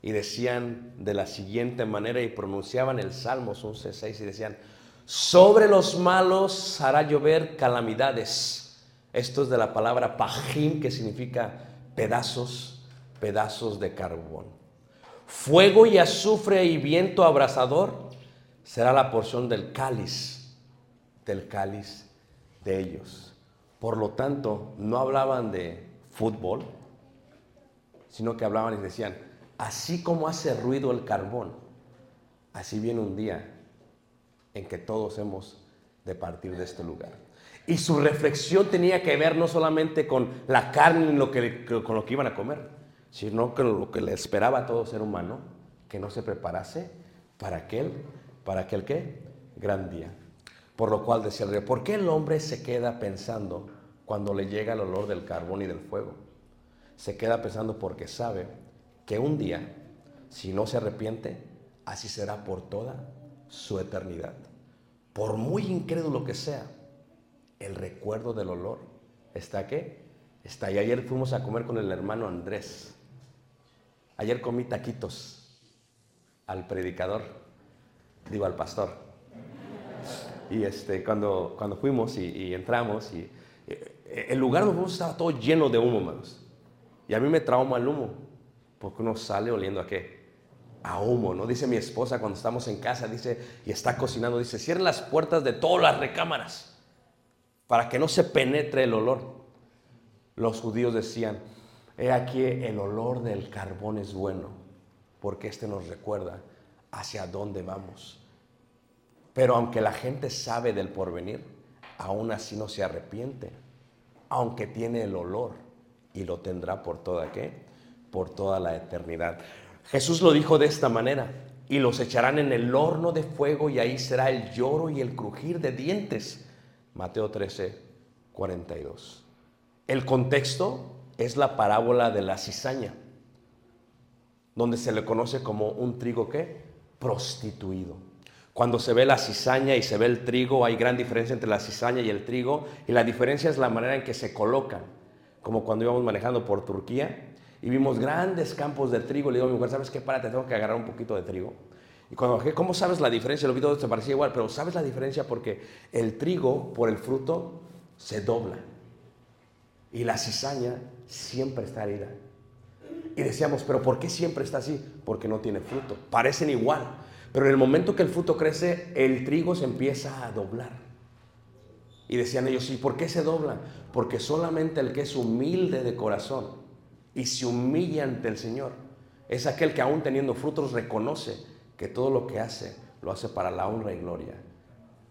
Y 0.00 0.12
decían 0.12 0.92
de 0.98 1.14
la 1.14 1.26
siguiente 1.26 1.84
manera 1.84 2.20
y 2.20 2.28
pronunciaban 2.28 2.98
el 2.98 3.12
Salmos 3.12 3.64
11.6 3.64 4.20
y 4.20 4.24
decían, 4.24 4.56
sobre 5.04 5.68
los 5.68 5.98
malos 5.98 6.80
hará 6.80 7.02
llover 7.02 7.56
calamidades. 7.56 8.76
Esto 9.12 9.42
es 9.42 9.48
de 9.48 9.56
la 9.56 9.72
palabra 9.72 10.16
pajim, 10.16 10.80
que 10.80 10.90
significa 10.90 11.64
pedazos, 11.96 12.82
pedazos 13.18 13.80
de 13.80 13.94
carbón. 13.94 14.46
Fuego 15.26 15.86
y 15.86 15.98
azufre 15.98 16.64
y 16.64 16.76
viento 16.76 17.24
abrasador 17.24 18.10
será 18.62 18.92
la 18.92 19.10
porción 19.10 19.48
del 19.48 19.72
cáliz, 19.72 20.54
del 21.24 21.48
cáliz 21.48 22.06
de 22.64 22.78
ellos. 22.78 23.34
Por 23.78 23.96
lo 23.96 24.10
tanto, 24.10 24.74
no 24.78 24.98
hablaban 24.98 25.52
de 25.52 25.86
fútbol, 26.10 26.64
sino 28.08 28.36
que 28.36 28.44
hablaban 28.44 28.74
y 28.74 28.78
decían, 28.78 29.16
así 29.56 30.02
como 30.02 30.28
hace 30.28 30.54
ruido 30.54 30.90
el 30.90 31.04
carbón, 31.04 31.52
así 32.52 32.80
viene 32.80 33.00
un 33.00 33.16
día 33.16 33.54
en 34.54 34.66
que 34.66 34.78
todos 34.78 35.18
hemos 35.18 35.64
de 36.04 36.14
partir 36.14 36.56
de 36.56 36.64
este 36.64 36.82
lugar. 36.82 37.12
Y 37.66 37.76
su 37.76 38.00
reflexión 38.00 38.66
tenía 38.68 39.02
que 39.02 39.16
ver 39.16 39.36
no 39.36 39.46
solamente 39.46 40.06
con 40.06 40.30
la 40.48 40.72
carne 40.72 41.12
y 41.12 41.16
lo 41.16 41.30
que, 41.30 41.64
con 41.64 41.94
lo 41.94 42.04
que 42.04 42.14
iban 42.14 42.26
a 42.26 42.34
comer, 42.34 42.70
sino 43.10 43.54
con 43.54 43.78
lo 43.78 43.90
que 43.90 44.00
le 44.00 44.12
esperaba 44.12 44.60
a 44.60 44.66
todo 44.66 44.86
ser 44.86 45.02
humano, 45.02 45.38
que 45.88 45.98
no 45.98 46.10
se 46.10 46.22
preparase 46.22 46.90
para 47.36 47.58
aquel, 47.58 47.92
para 48.44 48.62
aquel 48.62 48.84
qué, 48.84 49.22
gran 49.56 49.90
día. 49.90 50.14
Por 50.76 50.90
lo 50.90 51.04
cual 51.04 51.22
decía 51.22 51.44
el 51.44 51.52
rey, 51.52 51.60
¿por 51.60 51.82
qué 51.82 51.94
el 51.94 52.08
hombre 52.08 52.40
se 52.40 52.62
queda 52.62 52.98
pensando 52.98 53.68
cuando 54.08 54.32
le 54.32 54.46
llega 54.46 54.72
el 54.72 54.80
olor 54.80 55.06
del 55.06 55.26
carbón 55.26 55.60
y 55.60 55.66
del 55.66 55.80
fuego? 55.80 56.14
Se 56.96 57.18
queda 57.18 57.42
pensando 57.42 57.78
porque 57.78 58.08
sabe 58.08 58.46
que 59.04 59.18
un 59.18 59.36
día, 59.36 59.76
si 60.30 60.54
no 60.54 60.66
se 60.66 60.78
arrepiente, 60.78 61.44
así 61.84 62.08
será 62.08 62.42
por 62.42 62.70
toda 62.70 63.06
su 63.48 63.78
eternidad. 63.78 64.32
Por 65.12 65.36
muy 65.36 65.66
incrédulo 65.66 66.24
que 66.24 66.32
sea, 66.32 66.66
el 67.58 67.74
recuerdo 67.74 68.32
del 68.32 68.48
olor 68.48 68.78
está 69.34 69.66
qué? 69.66 70.06
Está 70.42 70.68
ahí. 70.68 70.78
Ayer 70.78 71.02
fuimos 71.02 71.34
a 71.34 71.42
comer 71.42 71.66
con 71.66 71.76
el 71.76 71.92
hermano 71.92 72.28
Andrés. 72.28 72.94
Ayer 74.16 74.40
comí 74.40 74.64
taquitos 74.64 75.60
al 76.46 76.66
predicador, 76.66 77.24
digo 78.30 78.46
al 78.46 78.56
pastor. 78.56 78.88
Y 80.48 80.62
este, 80.62 81.04
cuando, 81.04 81.56
cuando 81.58 81.76
fuimos 81.76 82.16
y, 82.16 82.24
y 82.24 82.54
entramos, 82.54 83.12
y, 83.12 83.30
el 84.08 84.38
lugar 84.38 84.62
donde 84.62 84.76
fuimos 84.76 84.92
estaba 84.92 85.16
todo 85.16 85.30
lleno 85.30 85.68
de 85.68 85.78
humo, 85.78 85.98
hermanos. 85.98 86.44
Y 87.06 87.14
a 87.14 87.20
mí 87.20 87.28
me 87.28 87.40
trauma 87.40 87.78
el 87.78 87.88
humo, 87.88 88.14
porque 88.78 89.02
uno 89.02 89.16
sale 89.16 89.50
oliendo 89.50 89.80
a 89.80 89.86
qué? 89.86 90.18
A 90.82 91.00
humo, 91.00 91.34
¿no? 91.34 91.46
Dice 91.46 91.66
mi 91.66 91.76
esposa 91.76 92.18
cuando 92.20 92.36
estamos 92.36 92.68
en 92.68 92.80
casa, 92.80 93.08
dice, 93.08 93.60
y 93.66 93.70
está 93.70 93.96
cocinando, 93.96 94.38
dice, 94.38 94.58
cierren 94.58 94.84
las 94.84 95.02
puertas 95.02 95.44
de 95.44 95.52
todas 95.52 95.82
las 95.82 95.98
recámaras 95.98 96.76
para 97.66 97.88
que 97.88 97.98
no 97.98 98.08
se 98.08 98.24
penetre 98.24 98.84
el 98.84 98.94
olor. 98.94 99.20
Los 100.36 100.60
judíos 100.60 100.94
decían, 100.94 101.38
he 101.96 102.12
aquí 102.12 102.42
el 102.42 102.78
olor 102.78 103.22
del 103.22 103.50
carbón 103.50 103.98
es 103.98 104.14
bueno, 104.14 104.48
porque 105.20 105.48
este 105.48 105.66
nos 105.66 105.86
recuerda 105.88 106.40
hacia 106.90 107.26
dónde 107.26 107.62
vamos. 107.62 108.20
Pero 109.34 109.56
aunque 109.56 109.80
la 109.80 109.92
gente 109.92 110.30
sabe 110.30 110.72
del 110.72 110.88
porvenir, 110.88 111.44
aún 111.98 112.32
así 112.32 112.56
no 112.56 112.68
se 112.68 112.82
arrepiente, 112.82 113.50
aunque 114.28 114.66
tiene 114.66 115.02
el 115.02 115.14
olor 115.14 115.52
y 116.14 116.24
lo 116.24 116.40
tendrá 116.40 116.82
por 116.82 117.02
toda 117.02 117.32
qué? 117.32 117.52
Por 118.10 118.30
toda 118.30 118.60
la 118.60 118.76
eternidad. 118.76 119.38
Jesús 119.84 120.22
lo 120.22 120.32
dijo 120.32 120.58
de 120.58 120.66
esta 120.66 120.88
manera, 120.88 121.30
y 121.68 121.78
los 121.78 122.00
echarán 122.00 122.38
en 122.38 122.52
el 122.52 122.74
horno 122.74 123.12
de 123.12 123.22
fuego 123.22 123.68
y 123.68 123.78
ahí 123.78 123.98
será 123.98 124.30
el 124.30 124.52
lloro 124.52 124.88
y 124.88 125.00
el 125.00 125.14
crujir 125.14 125.60
de 125.60 125.72
dientes. 125.72 126.46
Mateo 126.94 127.30
13, 127.30 127.78
42. 128.32 129.24
El 129.86 130.04
contexto 130.04 130.92
es 131.18 131.36
la 131.36 131.56
parábola 131.56 132.10
de 132.10 132.22
la 132.22 132.38
cizaña, 132.38 132.94
donde 134.54 134.76
se 134.76 134.92
le 134.92 135.04
conoce 135.04 135.42
como 135.42 135.68
un 135.68 135.98
trigo 135.98 136.28
¿qué? 136.28 136.62
prostituido. 136.98 138.07
Cuando 138.58 138.80
se 138.80 138.92
ve 138.92 139.06
la 139.06 139.18
cizaña 139.18 139.76
y 139.76 139.84
se 139.84 139.96
ve 139.98 140.06
el 140.06 140.24
trigo, 140.24 140.64
hay 140.64 140.74
gran 140.74 140.96
diferencia 140.96 141.32
entre 141.32 141.48
la 141.48 141.60
cizaña 141.60 142.00
y 142.00 142.10
el 142.10 142.24
trigo, 142.24 142.66
y 142.88 142.90
la 142.90 143.04
diferencia 143.04 143.48
es 143.48 143.56
la 143.56 143.68
manera 143.68 143.94
en 143.94 144.02
que 144.02 144.14
se 144.14 144.34
colocan, 144.34 144.80
como 145.42 145.62
cuando 145.62 145.84
íbamos 145.84 146.02
manejando 146.02 146.44
por 146.44 146.64
Turquía 146.64 147.36
y 147.62 147.70
vimos 147.70 148.00
grandes 148.00 148.56
campos 148.56 148.90
de 148.90 148.98
trigo, 148.98 149.30
le 149.30 149.36
digo 149.36 149.46
a 149.46 149.52
mi 149.52 149.54
mujer, 149.54 149.70
¿sabes 149.70 149.92
qué? 149.92 150.00
Párate, 150.00 150.30
tengo 150.30 150.44
que 150.44 150.56
agarrar 150.56 150.76
un 150.76 150.86
poquito 150.86 151.14
de 151.14 151.22
trigo. 151.22 151.54
Y 152.10 152.16
cuando 152.16 152.38
bajé, 152.38 152.52
¿cómo 152.52 152.74
sabes 152.74 152.98
la 152.98 153.08
diferencia? 153.08 153.46
Lo 153.46 153.54
vi 153.54 153.60
todo, 153.60 153.78
se 153.78 153.86
parecía 153.86 154.14
igual, 154.14 154.32
pero 154.32 154.48
¿sabes 154.48 154.74
la 154.74 154.82
diferencia? 154.82 155.24
Porque 155.24 155.62
el 155.92 156.18
trigo, 156.18 156.72
por 156.72 156.88
el 156.88 156.98
fruto, 156.98 157.60
se 157.96 158.22
dobla. 158.22 158.56
Y 159.92 160.02
la 160.02 160.18
cizaña 160.18 160.74
siempre 161.06 161.62
está 161.64 161.84
herida. 161.84 162.08
Y 163.14 163.22
decíamos, 163.22 163.62
¿pero 163.62 163.80
por 163.82 164.00
qué 164.00 164.10
siempre 164.10 164.42
está 164.42 164.58
así? 164.58 164.84
Porque 165.04 165.28
no 165.28 165.38
tiene 165.38 165.60
fruto. 165.60 165.96
Parecen 166.10 166.50
igual. 166.50 167.06
Pero 167.32 167.46
en 167.46 167.52
el 167.52 167.56
momento 167.56 167.94
que 167.94 168.02
el 168.02 168.08
fruto 168.08 168.36
crece, 168.36 168.92
el 168.94 169.24
trigo 169.24 169.54
se 169.54 169.64
empieza 169.64 170.26
a 170.26 170.32
doblar. 170.32 170.70
Y 172.08 172.16
decían 172.16 172.48
ellos, 172.48 172.70
¿y 172.70 172.76
por 172.76 172.96
qué 172.96 173.08
se 173.08 173.22
doblan? 173.22 173.60
Porque 173.92 174.18
solamente 174.18 174.80
el 174.80 174.92
que 174.92 175.02
es 175.02 175.14
humilde 175.14 175.82
de 175.82 175.94
corazón 175.94 176.46
y 177.14 177.26
se 177.26 177.44
humilla 177.44 178.04
ante 178.04 178.28
el 178.28 178.38
Señor 178.38 178.72
es 179.28 179.46
aquel 179.46 179.74
que 179.74 179.82
aún 179.82 180.02
teniendo 180.02 180.34
frutos 180.34 180.72
reconoce 180.72 181.36
que 181.76 181.88
todo 181.88 182.10
lo 182.10 182.26
que 182.26 182.40
hace 182.40 182.76
lo 183.02 183.12
hace 183.12 183.28
para 183.28 183.50
la 183.50 183.68
honra 183.68 183.92
y 183.92 183.98
gloria 183.98 184.34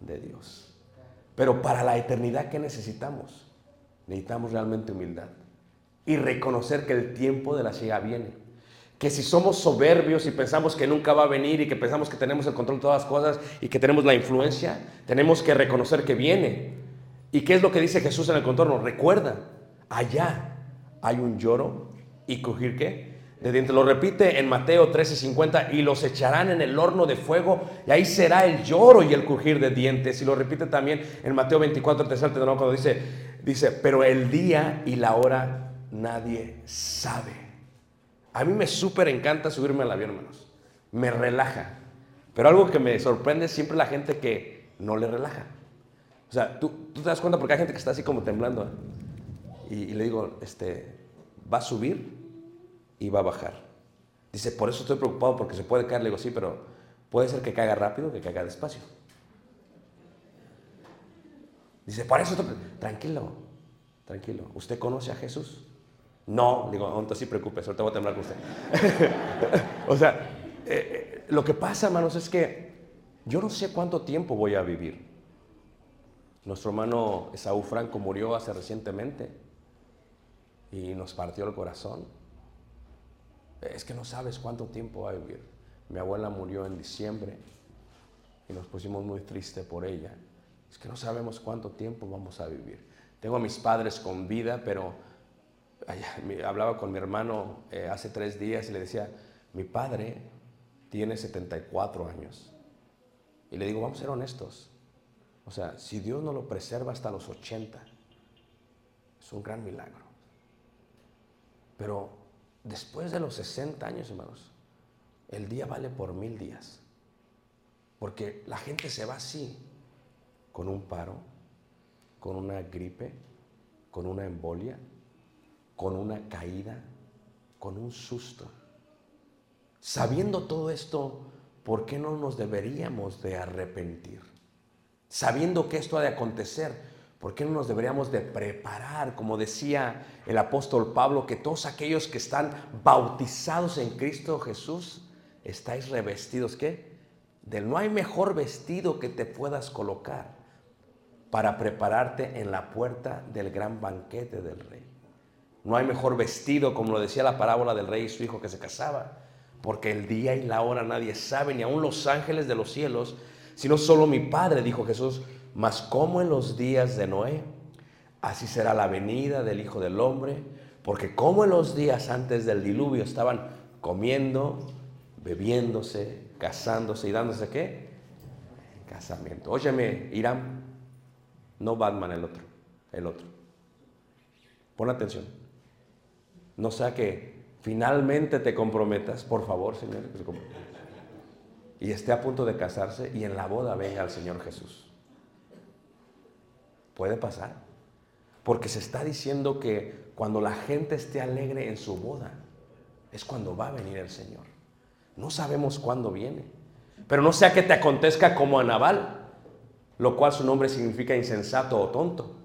de 0.00 0.18
Dios. 0.18 0.74
Pero 1.34 1.62
para 1.62 1.84
la 1.84 1.96
eternidad, 1.96 2.50
¿qué 2.50 2.58
necesitamos? 2.58 3.46
Necesitamos 4.06 4.52
realmente 4.52 4.92
humildad 4.92 5.28
y 6.04 6.16
reconocer 6.16 6.86
que 6.86 6.94
el 6.94 7.14
tiempo 7.14 7.56
de 7.56 7.62
la 7.62 7.72
ciega 7.72 8.00
viene. 8.00 8.32
Que 8.98 9.10
si 9.10 9.22
somos 9.22 9.58
soberbios 9.58 10.26
y 10.26 10.32
pensamos 10.32 10.74
que 10.74 10.86
nunca 10.86 11.12
va 11.12 11.24
a 11.24 11.26
venir 11.28 11.60
y 11.60 11.68
que 11.68 11.76
pensamos 11.76 12.08
que 12.08 12.16
tenemos 12.16 12.46
el 12.46 12.54
control 12.54 12.78
de 12.78 12.82
todas 12.82 13.02
las 13.02 13.08
cosas 13.08 13.40
y 13.60 13.68
que 13.68 13.78
tenemos 13.78 14.04
la 14.04 14.14
influencia, 14.14 14.78
tenemos 15.06 15.42
que 15.42 15.54
reconocer 15.54 16.04
que 16.04 16.14
viene. 16.14 16.74
¿Y 17.30 17.42
qué 17.42 17.54
es 17.54 17.62
lo 17.62 17.70
que 17.70 17.80
dice 17.80 18.00
Jesús 18.00 18.28
en 18.28 18.36
el 18.36 18.42
contorno? 18.42 18.78
Recuerda, 18.78 19.36
allá 19.88 20.56
hay 21.02 21.16
un 21.16 21.38
lloro 21.38 21.92
y 22.26 22.42
crujir 22.42 22.76
qué? 22.76 23.18
De 23.40 23.52
dientes. 23.52 23.74
Lo 23.74 23.84
repite 23.84 24.38
en 24.38 24.48
Mateo 24.48 24.90
13:50 24.90 25.72
y 25.72 25.82
los 25.82 26.02
echarán 26.02 26.50
en 26.50 26.60
el 26.60 26.78
horno 26.78 27.06
de 27.06 27.16
fuego 27.16 27.62
y 27.86 27.90
ahí 27.90 28.04
será 28.04 28.46
el 28.46 28.64
lloro 28.64 29.02
y 29.02 29.14
el 29.14 29.24
crujir 29.24 29.60
de 29.60 29.70
dientes. 29.70 30.20
Y 30.22 30.24
lo 30.24 30.34
repite 30.34 30.66
también 30.66 31.02
en 31.22 31.34
Mateo 31.34 31.58
24, 31.58 32.08
tercer 32.08 32.30
cuando 32.30 32.72
dice, 32.72 33.00
dice, 33.44 33.70
pero 33.70 34.02
el 34.02 34.30
día 34.30 34.82
y 34.86 34.96
la 34.96 35.14
hora 35.14 35.72
nadie 35.92 36.56
sabe. 36.64 37.47
A 38.38 38.44
mí 38.44 38.52
me 38.52 38.68
súper 38.68 39.08
encanta 39.08 39.50
subirme 39.50 39.82
al 39.82 39.90
avión, 39.90 40.10
hermanos. 40.10 40.46
me 40.92 41.10
relaja. 41.10 41.80
Pero 42.34 42.48
algo 42.48 42.70
que 42.70 42.78
me 42.78 42.96
sorprende 43.00 43.46
es 43.46 43.50
siempre 43.50 43.76
la 43.76 43.86
gente 43.86 44.18
que 44.18 44.70
no 44.78 44.96
le 44.96 45.08
relaja. 45.08 45.46
O 46.30 46.32
sea, 46.32 46.60
tú, 46.60 46.68
tú 46.94 47.02
te 47.02 47.08
das 47.08 47.20
cuenta 47.20 47.36
porque 47.36 47.54
hay 47.54 47.58
gente 47.58 47.72
que 47.72 47.80
está 47.80 47.90
así 47.90 48.04
como 48.04 48.22
temblando. 48.22 48.62
¿eh? 48.62 49.74
Y, 49.74 49.86
le 49.86 50.04
digo, 50.04 50.38
este, 50.40 51.00
va 51.52 51.58
a 51.58 51.62
subir 51.62 52.16
y 53.00 53.10
va 53.10 53.18
a 53.18 53.22
bajar. 53.22 53.60
Dice, 54.32 54.52
por 54.52 54.68
eso 54.68 54.82
estoy 54.82 54.98
preocupado 54.98 55.34
porque 55.34 55.56
se 55.56 55.64
puede 55.64 55.88
caer. 55.88 56.02
Le 56.02 56.10
digo, 56.10 56.18
sí, 56.18 56.30
pero 56.30 56.64
puede 57.10 57.28
ser 57.28 57.42
que 57.42 57.52
caiga 57.52 57.74
rápido, 57.74 58.12
que 58.12 58.20
caiga 58.20 58.44
despacio. 58.44 58.82
Dice, 61.84 62.04
para 62.04 62.22
eso 62.22 62.40
estoy... 62.40 62.54
Tranquilo, 62.78 63.32
tranquilo. 64.04 64.48
¿Usted 64.54 64.78
conoce 64.78 65.10
a 65.10 65.16
Jesús? 65.16 65.67
No, 66.28 66.68
digo, 66.70 66.86
entonces 66.88 67.20
sí 67.20 67.26
preocúpese, 67.26 67.70
ahorita 67.70 67.82
voy 67.82 67.90
a 67.90 67.94
temblar 67.94 68.14
con 68.14 68.22
usted. 68.22 68.36
o 69.88 69.96
sea, 69.96 70.10
eh, 70.66 70.66
eh, 70.66 71.24
lo 71.28 71.42
que 71.42 71.54
pasa, 71.54 71.86
hermanos, 71.86 72.16
es 72.16 72.28
que 72.28 72.68
yo 73.24 73.40
no 73.40 73.48
sé 73.48 73.72
cuánto 73.72 74.02
tiempo 74.02 74.34
voy 74.36 74.54
a 74.54 74.60
vivir. 74.60 75.08
Nuestro 76.44 76.70
hermano 76.70 77.30
Esaú 77.32 77.62
Franco 77.62 77.98
murió 77.98 78.34
hace 78.34 78.52
recientemente 78.52 79.30
y 80.70 80.94
nos 80.94 81.14
partió 81.14 81.46
el 81.48 81.54
corazón. 81.54 82.04
Es 83.62 83.86
que 83.86 83.94
no 83.94 84.04
sabes 84.04 84.38
cuánto 84.38 84.66
tiempo 84.66 85.04
va 85.04 85.10
a 85.10 85.14
vivir. 85.14 85.40
Mi 85.88 85.98
abuela 85.98 86.28
murió 86.28 86.66
en 86.66 86.76
diciembre 86.76 87.38
y 88.50 88.52
nos 88.52 88.66
pusimos 88.66 89.02
muy 89.02 89.20
tristes 89.20 89.64
por 89.64 89.86
ella. 89.86 90.14
Es 90.70 90.76
que 90.76 90.88
no 90.88 90.96
sabemos 90.96 91.40
cuánto 91.40 91.70
tiempo 91.70 92.06
vamos 92.06 92.38
a 92.38 92.48
vivir. 92.48 92.86
Tengo 93.18 93.36
a 93.36 93.40
mis 93.40 93.58
padres 93.58 93.98
con 93.98 94.28
vida, 94.28 94.60
pero 94.62 95.07
hablaba 96.44 96.76
con 96.76 96.92
mi 96.92 96.98
hermano 96.98 97.64
eh, 97.70 97.88
hace 97.88 98.10
tres 98.10 98.38
días 98.38 98.68
y 98.68 98.72
le 98.72 98.80
decía, 98.80 99.10
mi 99.54 99.64
padre 99.64 100.22
tiene 100.90 101.16
74 101.16 102.08
años. 102.08 102.52
Y 103.50 103.56
le 103.56 103.66
digo, 103.66 103.80
vamos 103.80 103.98
a 103.98 104.00
ser 104.02 104.10
honestos. 104.10 104.70
O 105.44 105.50
sea, 105.50 105.78
si 105.78 106.00
Dios 106.00 106.22
no 106.22 106.32
lo 106.32 106.46
preserva 106.46 106.92
hasta 106.92 107.10
los 107.10 107.28
80, 107.28 107.82
es 109.20 109.32
un 109.32 109.42
gran 109.42 109.64
milagro. 109.64 110.04
Pero 111.78 112.10
después 112.64 113.10
de 113.10 113.20
los 113.20 113.34
60 113.34 113.86
años, 113.86 114.10
hermanos, 114.10 114.52
el 115.28 115.48
día 115.48 115.66
vale 115.66 115.88
por 115.88 116.12
mil 116.12 116.38
días. 116.38 116.80
Porque 117.98 118.44
la 118.46 118.58
gente 118.58 118.90
se 118.90 119.04
va 119.04 119.14
así, 119.14 119.56
con 120.52 120.68
un 120.68 120.82
paro, 120.82 121.16
con 122.20 122.36
una 122.36 122.62
gripe, 122.62 123.12
con 123.90 124.06
una 124.06 124.24
embolia, 124.24 124.78
con 125.78 125.94
una 125.94 126.28
caída, 126.28 126.82
con 127.60 127.78
un 127.78 127.92
susto. 127.92 128.50
Sabiendo 129.78 130.42
todo 130.42 130.72
esto, 130.72 131.20
¿por 131.62 131.86
qué 131.86 132.00
no 132.00 132.16
nos 132.16 132.36
deberíamos 132.36 133.22
de 133.22 133.36
arrepentir? 133.36 134.20
Sabiendo 135.08 135.68
que 135.68 135.76
esto 135.76 135.96
ha 135.96 136.02
de 136.02 136.08
acontecer, 136.08 136.74
¿por 137.20 137.36
qué 137.36 137.44
no 137.44 137.52
nos 137.52 137.68
deberíamos 137.68 138.10
de 138.10 138.18
preparar? 138.18 139.14
Como 139.14 139.36
decía 139.36 140.04
el 140.26 140.36
apóstol 140.38 140.92
Pablo, 140.92 141.26
que 141.26 141.36
todos 141.36 141.64
aquellos 141.64 142.08
que 142.08 142.18
están 142.18 142.50
bautizados 142.82 143.78
en 143.78 143.90
Cristo 143.90 144.40
Jesús, 144.40 145.08
estáis 145.44 145.90
revestidos, 145.90 146.56
¿qué? 146.56 146.98
Del 147.42 147.70
no 147.70 147.78
hay 147.78 147.88
mejor 147.88 148.34
vestido 148.34 148.98
que 148.98 149.10
te 149.10 149.26
puedas 149.26 149.70
colocar 149.70 150.34
para 151.30 151.56
prepararte 151.56 152.40
en 152.40 152.50
la 152.50 152.72
puerta 152.72 153.22
del 153.32 153.52
gran 153.52 153.80
banquete 153.80 154.42
del 154.42 154.58
rey. 154.58 154.97
No 155.68 155.76
hay 155.76 155.84
mejor 155.84 156.16
vestido, 156.16 156.72
como 156.72 156.92
lo 156.92 156.98
decía 156.98 157.22
la 157.22 157.36
parábola 157.36 157.74
del 157.74 157.88
rey 157.88 158.04
y 158.04 158.08
su 158.08 158.24
hijo 158.24 158.40
que 158.40 158.48
se 158.48 158.58
casaba, 158.58 159.18
porque 159.60 159.90
el 159.90 160.08
día 160.08 160.34
y 160.34 160.44
la 160.44 160.62
hora 160.62 160.82
nadie 160.82 161.14
sabe, 161.14 161.54
ni 161.54 161.62
aun 161.62 161.82
los 161.82 162.06
ángeles 162.06 162.48
de 162.48 162.54
los 162.54 162.72
cielos, 162.72 163.18
sino 163.54 163.76
solo 163.76 164.06
mi 164.06 164.18
Padre, 164.18 164.62
dijo 164.62 164.86
Jesús, 164.86 165.20
mas 165.54 165.82
como 165.82 166.22
en 166.22 166.30
los 166.30 166.56
días 166.56 166.96
de 166.96 167.06
Noé, 167.06 167.42
así 168.22 168.46
será 168.46 168.72
la 168.72 168.86
venida 168.86 169.42
del 169.42 169.60
Hijo 169.60 169.78
del 169.78 170.00
Hombre, 170.00 170.42
porque 170.82 171.14
como 171.14 171.44
en 171.44 171.50
los 171.50 171.76
días 171.76 172.08
antes 172.08 172.46
del 172.46 172.64
diluvio 172.64 173.04
estaban 173.04 173.50
comiendo, 173.82 174.72
bebiéndose, 175.22 176.30
casándose 176.38 177.10
y 177.10 177.12
dándose 177.12 177.50
qué? 177.50 177.90
Casamiento. 178.88 179.50
Óyeme, 179.50 180.08
Irán, 180.14 180.62
no 181.58 181.76
Batman 181.76 182.12
el 182.12 182.24
otro, 182.24 182.42
el 182.90 183.06
otro. 183.06 183.26
Pon 184.74 184.88
atención. 184.88 185.37
No 186.58 186.70
sea 186.72 186.92
que 186.92 187.38
finalmente 187.62 188.40
te 188.40 188.54
comprometas, 188.54 189.24
por 189.24 189.46
favor, 189.46 189.76
Señor, 189.76 190.02
y 191.80 191.92
esté 191.92 192.10
a 192.10 192.20
punto 192.20 192.44
de 192.44 192.56
casarse 192.56 193.12
y 193.14 193.22
en 193.24 193.36
la 193.36 193.46
boda 193.46 193.76
venga 193.76 194.02
el 194.02 194.10
Señor 194.10 194.40
Jesús. 194.40 194.90
Puede 196.94 197.16
pasar. 197.16 197.52
Porque 198.42 198.68
se 198.68 198.80
está 198.80 199.04
diciendo 199.04 199.60
que 199.60 200.10
cuando 200.16 200.40
la 200.40 200.52
gente 200.52 200.96
esté 200.96 201.20
alegre 201.20 201.68
en 201.68 201.76
su 201.76 201.96
boda, 201.96 202.32
es 203.12 203.24
cuando 203.24 203.56
va 203.56 203.68
a 203.68 203.72
venir 203.72 203.98
el 203.98 204.10
Señor. 204.10 204.44
No 205.16 205.30
sabemos 205.30 205.78
cuándo 205.78 206.10
viene. 206.10 206.44
Pero 207.06 207.22
no 207.22 207.32
sea 207.32 207.52
que 207.52 207.62
te 207.62 207.72
acontezca 207.72 208.34
como 208.34 208.58
a 208.58 208.64
Nabal, 208.64 209.28
lo 209.98 210.16
cual 210.16 210.32
su 210.32 210.44
nombre 210.44 210.68
significa 210.68 211.14
insensato 211.14 211.78
o 211.78 211.90
tonto. 211.90 212.37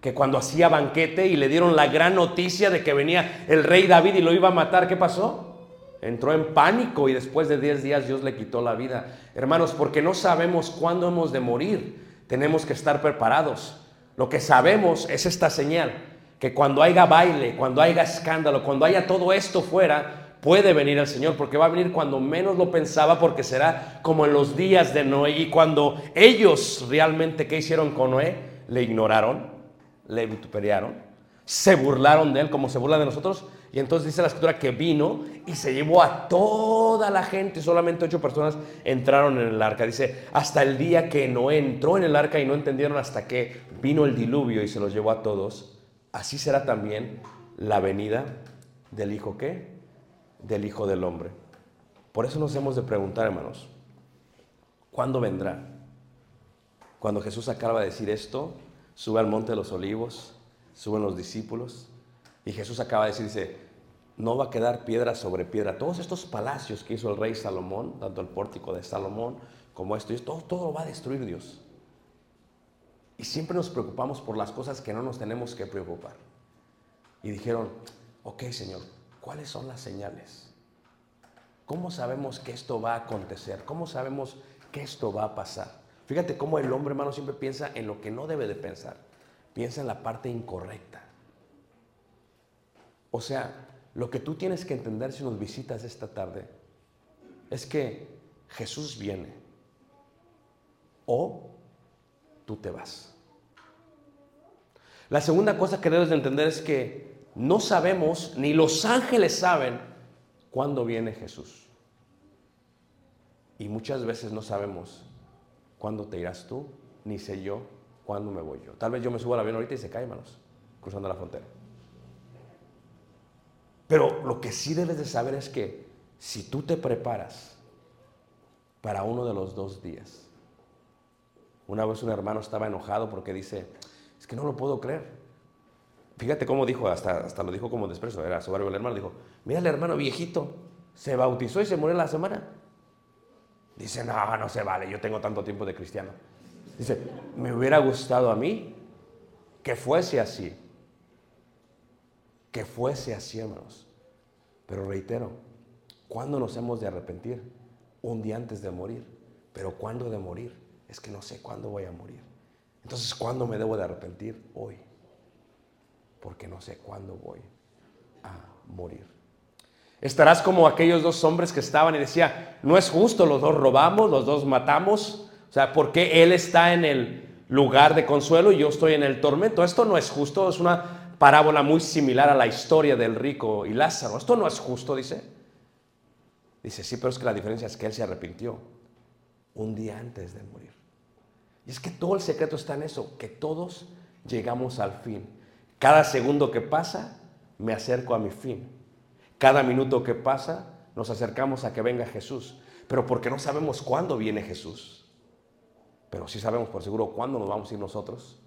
Que 0.00 0.14
cuando 0.14 0.38
hacía 0.38 0.68
banquete 0.68 1.26
y 1.26 1.36
le 1.36 1.48
dieron 1.48 1.76
la 1.76 1.86
gran 1.86 2.14
noticia 2.14 2.70
de 2.70 2.82
que 2.82 2.94
venía 2.94 3.44
el 3.48 3.64
rey 3.64 3.86
David 3.86 4.14
y 4.14 4.20
lo 4.20 4.32
iba 4.32 4.48
a 4.48 4.52
matar, 4.52 4.88
¿qué 4.88 4.96
pasó? 4.96 5.50
Entró 6.02 6.32
en 6.32 6.54
pánico 6.54 7.08
y 7.08 7.12
después 7.12 7.48
de 7.48 7.58
10 7.58 7.82
días 7.82 8.06
Dios 8.06 8.22
le 8.22 8.34
quitó 8.34 8.62
la 8.62 8.74
vida. 8.74 9.18
Hermanos, 9.34 9.74
porque 9.76 10.00
no 10.00 10.14
sabemos 10.14 10.70
cuándo 10.70 11.08
hemos 11.08 11.32
de 11.32 11.40
morir, 11.40 12.24
tenemos 12.26 12.64
que 12.64 12.72
estar 12.72 13.02
preparados. 13.02 13.86
Lo 14.16 14.28
que 14.28 14.40
sabemos 14.40 15.08
es 15.10 15.26
esta 15.26 15.50
señal, 15.50 15.92
que 16.38 16.54
cuando 16.54 16.82
haya 16.82 17.04
baile, 17.04 17.54
cuando 17.56 17.82
haya 17.82 18.02
escándalo, 18.02 18.64
cuando 18.64 18.86
haya 18.86 19.06
todo 19.06 19.32
esto 19.32 19.60
fuera, 19.60 20.36
puede 20.40 20.72
venir 20.72 20.98
el 20.98 21.06
Señor, 21.06 21.36
porque 21.36 21.58
va 21.58 21.66
a 21.66 21.68
venir 21.68 21.92
cuando 21.92 22.18
menos 22.18 22.56
lo 22.56 22.70
pensaba, 22.70 23.18
porque 23.20 23.42
será 23.44 24.00
como 24.02 24.24
en 24.24 24.32
los 24.32 24.56
días 24.56 24.94
de 24.94 25.04
Noé. 25.04 25.38
Y 25.38 25.50
cuando 25.50 26.02
ellos 26.14 26.86
realmente, 26.88 27.46
¿qué 27.46 27.58
hicieron 27.58 27.90
con 27.90 28.12
Noé? 28.12 28.36
Le 28.68 28.82
ignoraron, 28.82 29.49
le 30.10 30.26
vituperaron, 30.26 30.94
se 31.44 31.74
burlaron 31.74 32.32
de 32.34 32.40
él 32.40 32.50
como 32.50 32.68
se 32.68 32.78
burlan 32.78 33.00
de 33.00 33.06
nosotros. 33.06 33.44
Y 33.72 33.78
entonces 33.78 34.06
dice 34.06 34.20
la 34.22 34.28
escritura 34.28 34.58
que 34.58 34.72
vino 34.72 35.24
y 35.46 35.54
se 35.54 35.72
llevó 35.72 36.02
a 36.02 36.28
toda 36.28 37.10
la 37.10 37.22
gente. 37.22 37.62
Solamente 37.62 38.04
ocho 38.04 38.20
personas 38.20 38.56
entraron 38.84 39.38
en 39.38 39.48
el 39.48 39.62
arca. 39.62 39.86
Dice, 39.86 40.26
hasta 40.32 40.62
el 40.62 40.76
día 40.76 41.08
que 41.08 41.28
Noé 41.28 41.58
entró 41.58 41.96
en 41.96 42.04
el 42.04 42.16
arca 42.16 42.40
y 42.40 42.46
no 42.46 42.54
entendieron 42.54 42.98
hasta 42.98 43.28
que 43.28 43.60
vino 43.80 44.04
el 44.04 44.16
diluvio 44.16 44.62
y 44.62 44.68
se 44.68 44.80
los 44.80 44.92
llevó 44.92 45.12
a 45.12 45.22
todos. 45.22 45.78
Así 46.12 46.36
será 46.36 46.64
también 46.64 47.20
la 47.56 47.78
venida 47.78 48.24
del 48.90 49.12
Hijo 49.12 49.38
qué? 49.38 49.68
Del 50.42 50.64
Hijo 50.64 50.86
del 50.86 51.04
Hombre. 51.04 51.30
Por 52.12 52.26
eso 52.26 52.40
nos 52.40 52.54
hemos 52.56 52.74
de 52.74 52.82
preguntar, 52.82 53.26
hermanos, 53.26 53.68
¿cuándo 54.90 55.20
vendrá? 55.20 55.64
Cuando 56.98 57.20
Jesús 57.20 57.48
acaba 57.48 57.80
de 57.80 57.86
decir 57.86 58.10
esto, 58.10 58.54
sube 58.94 59.20
al 59.20 59.26
monte 59.26 59.52
de 59.52 59.56
los 59.56 59.72
olivos, 59.72 60.34
suben 60.74 61.02
los 61.02 61.16
discípulos, 61.16 61.88
y 62.44 62.52
Jesús 62.52 62.80
acaba 62.80 63.04
de 63.04 63.12
decir, 63.12 63.26
dice, 63.26 63.56
no 64.16 64.36
va 64.36 64.46
a 64.46 64.50
quedar 64.50 64.84
piedra 64.84 65.14
sobre 65.14 65.44
piedra. 65.44 65.78
Todos 65.78 65.98
estos 65.98 66.24
palacios 66.26 66.84
que 66.84 66.94
hizo 66.94 67.10
el 67.10 67.16
rey 67.16 67.34
Salomón, 67.34 67.98
tanto 67.98 68.20
el 68.20 68.28
pórtico 68.28 68.72
de 68.72 68.82
Salomón 68.82 69.36
como 69.74 69.96
esto, 69.96 70.14
todo, 70.22 70.42
todo 70.42 70.64
lo 70.66 70.72
va 70.72 70.82
a 70.82 70.86
destruir 70.86 71.24
Dios. 71.24 71.60
Y 73.16 73.24
siempre 73.24 73.56
nos 73.56 73.68
preocupamos 73.68 74.20
por 74.20 74.36
las 74.36 74.50
cosas 74.50 74.80
que 74.80 74.92
no 74.92 75.02
nos 75.02 75.18
tenemos 75.18 75.54
que 75.54 75.66
preocupar. 75.66 76.14
Y 77.22 77.30
dijeron, 77.30 77.68
ok 78.24 78.44
Señor, 78.50 78.80
¿cuáles 79.20 79.48
son 79.48 79.68
las 79.68 79.80
señales? 79.80 80.50
¿Cómo 81.66 81.90
sabemos 81.90 82.40
que 82.40 82.52
esto 82.52 82.80
va 82.80 82.94
a 82.94 83.04
acontecer? 83.04 83.64
¿Cómo 83.64 83.86
sabemos 83.86 84.36
que 84.72 84.82
esto 84.82 85.12
va 85.12 85.24
a 85.24 85.34
pasar? 85.34 85.79
Fíjate 86.10 86.36
cómo 86.36 86.58
el 86.58 86.72
hombre, 86.72 86.90
hermano, 86.90 87.12
siempre 87.12 87.36
piensa 87.36 87.70
en 87.72 87.86
lo 87.86 88.00
que 88.00 88.10
no 88.10 88.26
debe 88.26 88.48
de 88.48 88.56
pensar. 88.56 88.96
Piensa 89.54 89.80
en 89.80 89.86
la 89.86 90.02
parte 90.02 90.28
incorrecta. 90.28 91.04
O 93.12 93.20
sea, 93.20 93.68
lo 93.94 94.10
que 94.10 94.18
tú 94.18 94.34
tienes 94.34 94.64
que 94.64 94.74
entender 94.74 95.12
si 95.12 95.22
nos 95.22 95.38
visitas 95.38 95.84
esta 95.84 96.08
tarde 96.08 96.48
es 97.48 97.64
que 97.64 98.08
Jesús 98.48 98.98
viene 98.98 99.32
o 101.06 101.48
tú 102.44 102.56
te 102.56 102.72
vas. 102.72 103.14
La 105.10 105.20
segunda 105.20 105.56
cosa 105.56 105.80
que 105.80 105.90
debes 105.90 106.08
de 106.08 106.16
entender 106.16 106.48
es 106.48 106.60
que 106.60 107.24
no 107.36 107.60
sabemos, 107.60 108.34
ni 108.36 108.52
los 108.52 108.84
ángeles 108.84 109.38
saben, 109.38 109.80
cuándo 110.50 110.84
viene 110.84 111.12
Jesús. 111.12 111.68
Y 113.60 113.68
muchas 113.68 114.04
veces 114.04 114.32
no 114.32 114.42
sabemos 114.42 115.04
cuándo 115.80 116.06
te 116.06 116.18
irás 116.18 116.46
tú, 116.46 116.66
ni 117.04 117.18
sé 117.18 117.42
yo 117.42 117.62
cuándo 118.04 118.30
me 118.30 118.42
voy 118.42 118.60
yo. 118.64 118.74
Tal 118.74 118.92
vez 118.92 119.02
yo 119.02 119.10
me 119.10 119.18
subo 119.18 119.34
al 119.34 119.40
avión 119.40 119.56
ahorita 119.56 119.74
y 119.74 119.78
se 119.78 119.90
cae, 119.90 120.04
hermanos, 120.04 120.38
cruzando 120.80 121.08
la 121.08 121.16
frontera. 121.16 121.44
Pero 123.88 124.22
lo 124.22 124.40
que 124.40 124.52
sí 124.52 124.74
debes 124.74 124.98
de 124.98 125.04
saber 125.04 125.34
es 125.34 125.48
que 125.48 125.88
si 126.18 126.44
tú 126.44 126.62
te 126.62 126.76
preparas 126.76 127.56
para 128.80 129.02
uno 129.02 129.24
de 129.24 129.34
los 129.34 129.54
dos 129.54 129.82
días. 129.82 130.26
Una 131.66 131.84
vez 131.84 132.02
un 132.02 132.10
hermano 132.10 132.40
estaba 132.40 132.66
enojado 132.66 133.08
porque 133.10 133.32
dice, 133.32 133.66
es 134.18 134.26
que 134.26 134.36
no 134.36 134.44
lo 134.44 134.56
puedo 134.56 134.80
creer. 134.80 135.20
Fíjate 136.18 136.44
cómo 136.44 136.66
dijo, 136.66 136.88
hasta, 136.88 137.18
hasta 137.18 137.42
lo 137.42 137.52
dijo 137.52 137.70
como 137.70 137.88
desprecio, 137.88 138.24
era 138.24 138.40
soberbio 138.40 138.68
el 138.68 138.74
hermano, 138.74 138.94
dijo, 138.94 139.12
mira 139.44 139.60
el 139.60 139.66
hermano 139.66 139.96
viejito, 139.96 140.54
se 140.94 141.16
bautizó 141.16 141.60
y 141.60 141.66
se 141.66 141.76
murió 141.76 141.96
la 141.96 142.08
semana. 142.08 142.48
Dice, 143.80 144.04
no, 144.04 144.36
no 144.36 144.46
se 144.50 144.62
vale, 144.62 144.90
yo 144.90 145.00
tengo 145.00 145.20
tanto 145.20 145.42
tiempo 145.42 145.64
de 145.64 145.74
cristiano. 145.74 146.10
Dice, 146.76 147.00
me 147.34 147.50
hubiera 147.50 147.78
gustado 147.78 148.30
a 148.30 148.36
mí 148.36 148.76
que 149.62 149.74
fuese 149.74 150.20
así. 150.20 150.54
Que 152.52 152.66
fuese 152.66 153.14
así, 153.14 153.40
hermanos. 153.40 153.86
Pero 154.66 154.86
reitero, 154.86 155.30
¿cuándo 156.08 156.38
nos 156.38 156.58
hemos 156.58 156.78
de 156.78 156.88
arrepentir? 156.88 157.42
Un 158.02 158.20
día 158.20 158.36
antes 158.36 158.60
de 158.60 158.70
morir. 158.70 159.02
Pero 159.54 159.72
¿cuándo 159.78 160.10
de 160.10 160.18
morir? 160.18 160.54
Es 160.86 161.00
que 161.00 161.10
no 161.10 161.22
sé 161.22 161.40
cuándo 161.40 161.70
voy 161.70 161.86
a 161.86 161.90
morir. 161.90 162.20
Entonces, 162.82 163.14
¿cuándo 163.14 163.46
me 163.46 163.56
debo 163.56 163.78
de 163.78 163.84
arrepentir? 163.84 164.50
Hoy. 164.54 164.76
Porque 166.20 166.46
no 166.46 166.60
sé 166.60 166.76
cuándo 166.76 167.14
voy 167.14 167.40
a 168.22 168.44
morir. 168.66 169.06
Estarás 170.00 170.40
como 170.40 170.66
aquellos 170.66 171.02
dos 171.02 171.22
hombres 171.24 171.52
que 171.52 171.60
estaban 171.60 171.94
y 171.94 171.98
decía, 171.98 172.58
no 172.62 172.78
es 172.78 172.88
justo, 172.88 173.26
los 173.26 173.40
dos 173.40 173.54
robamos, 173.54 174.10
los 174.10 174.24
dos 174.24 174.46
matamos. 174.46 175.30
O 175.48 175.52
sea, 175.52 175.72
¿por 175.72 175.92
qué 175.92 176.22
él 176.22 176.32
está 176.32 176.72
en 176.72 176.84
el 176.84 177.28
lugar 177.48 177.94
de 177.94 178.06
consuelo 178.06 178.52
y 178.52 178.58
yo 178.58 178.68
estoy 178.68 178.94
en 178.94 179.02
el 179.02 179.20
tormento? 179.20 179.62
Esto 179.62 179.84
no 179.84 179.98
es 179.98 180.08
justo, 180.08 180.48
es 180.48 180.58
una 180.58 181.14
parábola 181.18 181.62
muy 181.62 181.80
similar 181.80 182.30
a 182.30 182.34
la 182.34 182.46
historia 182.46 182.96
del 182.96 183.14
rico 183.14 183.66
y 183.66 183.74
Lázaro. 183.74 184.16
Esto 184.16 184.36
no 184.36 184.46
es 184.46 184.58
justo, 184.58 184.96
dice. 184.96 185.22
Dice, 186.62 186.82
sí, 186.82 186.96
pero 186.96 187.10
es 187.10 187.18
que 187.18 187.24
la 187.26 187.34
diferencia 187.34 187.66
es 187.66 187.76
que 187.76 187.86
él 187.86 187.92
se 187.92 188.02
arrepintió 188.02 188.58
un 189.54 189.74
día 189.74 189.98
antes 189.98 190.32
de 190.32 190.42
morir. 190.44 190.72
Y 191.66 191.70
es 191.70 191.78
que 191.78 191.90
todo 191.90 192.14
el 192.14 192.22
secreto 192.22 192.56
está 192.56 192.74
en 192.74 192.84
eso, 192.84 193.18
que 193.18 193.28
todos 193.28 193.86
llegamos 194.26 194.78
al 194.78 194.92
fin. 194.92 195.28
Cada 195.78 196.04
segundo 196.04 196.50
que 196.50 196.62
pasa, 196.62 197.18
me 197.58 197.74
acerco 197.74 198.14
a 198.14 198.18
mi 198.18 198.30
fin. 198.30 198.79
Cada 199.40 199.62
minuto 199.62 200.04
que 200.04 200.14
pasa, 200.14 200.66
nos 200.94 201.08
acercamos 201.08 201.64
a 201.64 201.72
que 201.72 201.80
venga 201.80 202.04
Jesús. 202.04 202.58
Pero 202.86 203.06
porque 203.06 203.30
no 203.30 203.38
sabemos 203.38 203.80
cuándo 203.80 204.18
viene 204.18 204.42
Jesús. 204.42 205.06
Pero 206.10 206.28
sí 206.28 206.38
sabemos 206.38 206.68
por 206.68 206.82
seguro 206.82 207.12
cuándo 207.12 207.38
nos 207.38 207.48
vamos 207.48 207.70
a 207.70 207.74
ir 207.74 207.80
nosotros. 207.80 208.38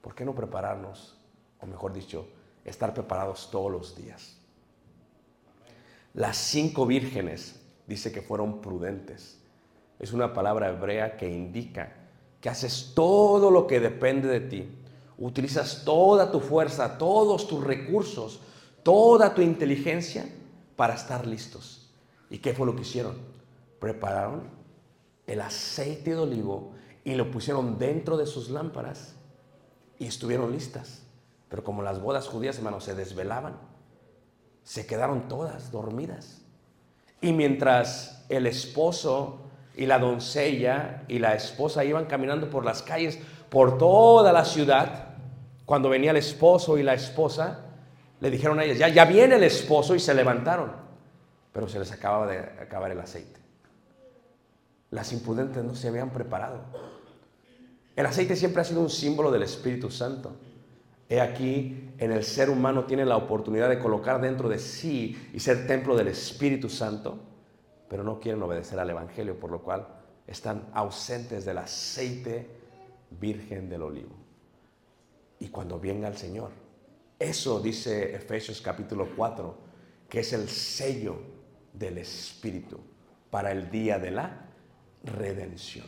¿Por 0.00 0.16
qué 0.16 0.24
no 0.24 0.34
prepararnos? 0.34 1.16
O 1.60 1.66
mejor 1.66 1.92
dicho, 1.92 2.26
estar 2.64 2.92
preparados 2.92 3.50
todos 3.52 3.70
los 3.70 3.94
días. 3.94 4.36
Las 6.12 6.36
cinco 6.36 6.86
vírgenes 6.86 7.64
dice 7.86 8.10
que 8.10 8.20
fueron 8.20 8.60
prudentes. 8.60 9.40
Es 10.00 10.12
una 10.12 10.34
palabra 10.34 10.70
hebrea 10.70 11.16
que 11.16 11.30
indica 11.30 11.92
que 12.40 12.48
haces 12.48 12.94
todo 12.96 13.52
lo 13.52 13.68
que 13.68 13.78
depende 13.78 14.26
de 14.26 14.40
ti. 14.40 14.68
Utilizas 15.18 15.84
toda 15.84 16.32
tu 16.32 16.40
fuerza, 16.40 16.98
todos 16.98 17.46
tus 17.46 17.62
recursos, 17.62 18.40
toda 18.86 19.34
tu 19.34 19.42
inteligencia 19.42 20.28
para 20.76 20.94
estar 20.94 21.26
listos. 21.26 21.90
¿Y 22.30 22.38
qué 22.38 22.54
fue 22.54 22.66
lo 22.66 22.76
que 22.76 22.82
hicieron? 22.82 23.16
Prepararon 23.80 24.44
el 25.26 25.40
aceite 25.40 26.10
de 26.10 26.18
olivo 26.18 26.70
y 27.02 27.16
lo 27.16 27.28
pusieron 27.32 27.80
dentro 27.80 28.16
de 28.16 28.26
sus 28.26 28.48
lámparas 28.48 29.16
y 29.98 30.06
estuvieron 30.06 30.52
listas. 30.52 31.02
Pero 31.48 31.64
como 31.64 31.82
las 31.82 32.00
bodas 32.00 32.28
judías, 32.28 32.58
hermanos, 32.58 32.84
se 32.84 32.94
desvelaban, 32.94 33.56
se 34.62 34.86
quedaron 34.86 35.26
todas 35.26 35.72
dormidas. 35.72 36.42
Y 37.20 37.32
mientras 37.32 38.24
el 38.28 38.46
esposo 38.46 39.40
y 39.74 39.86
la 39.86 39.98
doncella 39.98 41.02
y 41.08 41.18
la 41.18 41.34
esposa 41.34 41.84
iban 41.84 42.04
caminando 42.04 42.48
por 42.50 42.64
las 42.64 42.82
calles, 42.82 43.18
por 43.50 43.78
toda 43.78 44.32
la 44.32 44.44
ciudad, 44.44 45.16
cuando 45.64 45.88
venía 45.88 46.12
el 46.12 46.18
esposo 46.18 46.78
y 46.78 46.84
la 46.84 46.94
esposa, 46.94 47.65
le 48.20 48.30
dijeron 48.30 48.58
a 48.58 48.64
ellas, 48.64 48.78
ya, 48.78 48.88
ya 48.88 49.04
viene 49.04 49.36
el 49.36 49.44
esposo 49.44 49.94
y 49.94 50.00
se 50.00 50.14
levantaron, 50.14 50.72
pero 51.52 51.68
se 51.68 51.78
les 51.78 51.92
acababa 51.92 52.26
de 52.26 52.38
acabar 52.38 52.90
el 52.90 53.00
aceite. 53.00 53.40
Las 54.90 55.12
imprudentes 55.12 55.62
no 55.64 55.74
se 55.74 55.88
habían 55.88 56.10
preparado. 56.10 56.60
El 57.94 58.06
aceite 58.06 58.36
siempre 58.36 58.62
ha 58.62 58.64
sido 58.64 58.80
un 58.80 58.90
símbolo 58.90 59.30
del 59.30 59.42
Espíritu 59.42 59.90
Santo. 59.90 60.36
He 61.08 61.20
aquí, 61.20 61.90
en 61.98 62.12
el 62.12 62.24
ser 62.24 62.50
humano 62.50 62.84
tiene 62.84 63.04
la 63.04 63.16
oportunidad 63.16 63.68
de 63.68 63.78
colocar 63.78 64.20
dentro 64.20 64.48
de 64.48 64.58
sí 64.58 65.30
y 65.32 65.40
ser 65.40 65.66
templo 65.66 65.96
del 65.96 66.08
Espíritu 66.08 66.68
Santo, 66.68 67.18
pero 67.88 68.02
no 68.02 68.18
quieren 68.20 68.42
obedecer 68.42 68.78
al 68.78 68.90
Evangelio, 68.90 69.38
por 69.38 69.50
lo 69.50 69.62
cual 69.62 69.86
están 70.26 70.68
ausentes 70.72 71.44
del 71.44 71.58
aceite 71.58 72.50
virgen 73.10 73.68
del 73.68 73.82
olivo. 73.82 74.14
Y 75.38 75.48
cuando 75.48 75.78
venga 75.78 76.08
el 76.08 76.16
Señor, 76.16 76.50
eso 77.18 77.60
dice 77.60 78.14
Efesios 78.14 78.60
capítulo 78.60 79.08
4, 79.16 79.56
que 80.08 80.20
es 80.20 80.32
el 80.32 80.48
sello 80.48 81.16
del 81.72 81.98
Espíritu 81.98 82.78
para 83.30 83.52
el 83.52 83.70
día 83.70 83.98
de 83.98 84.10
la 84.10 84.48
redención. 85.02 85.86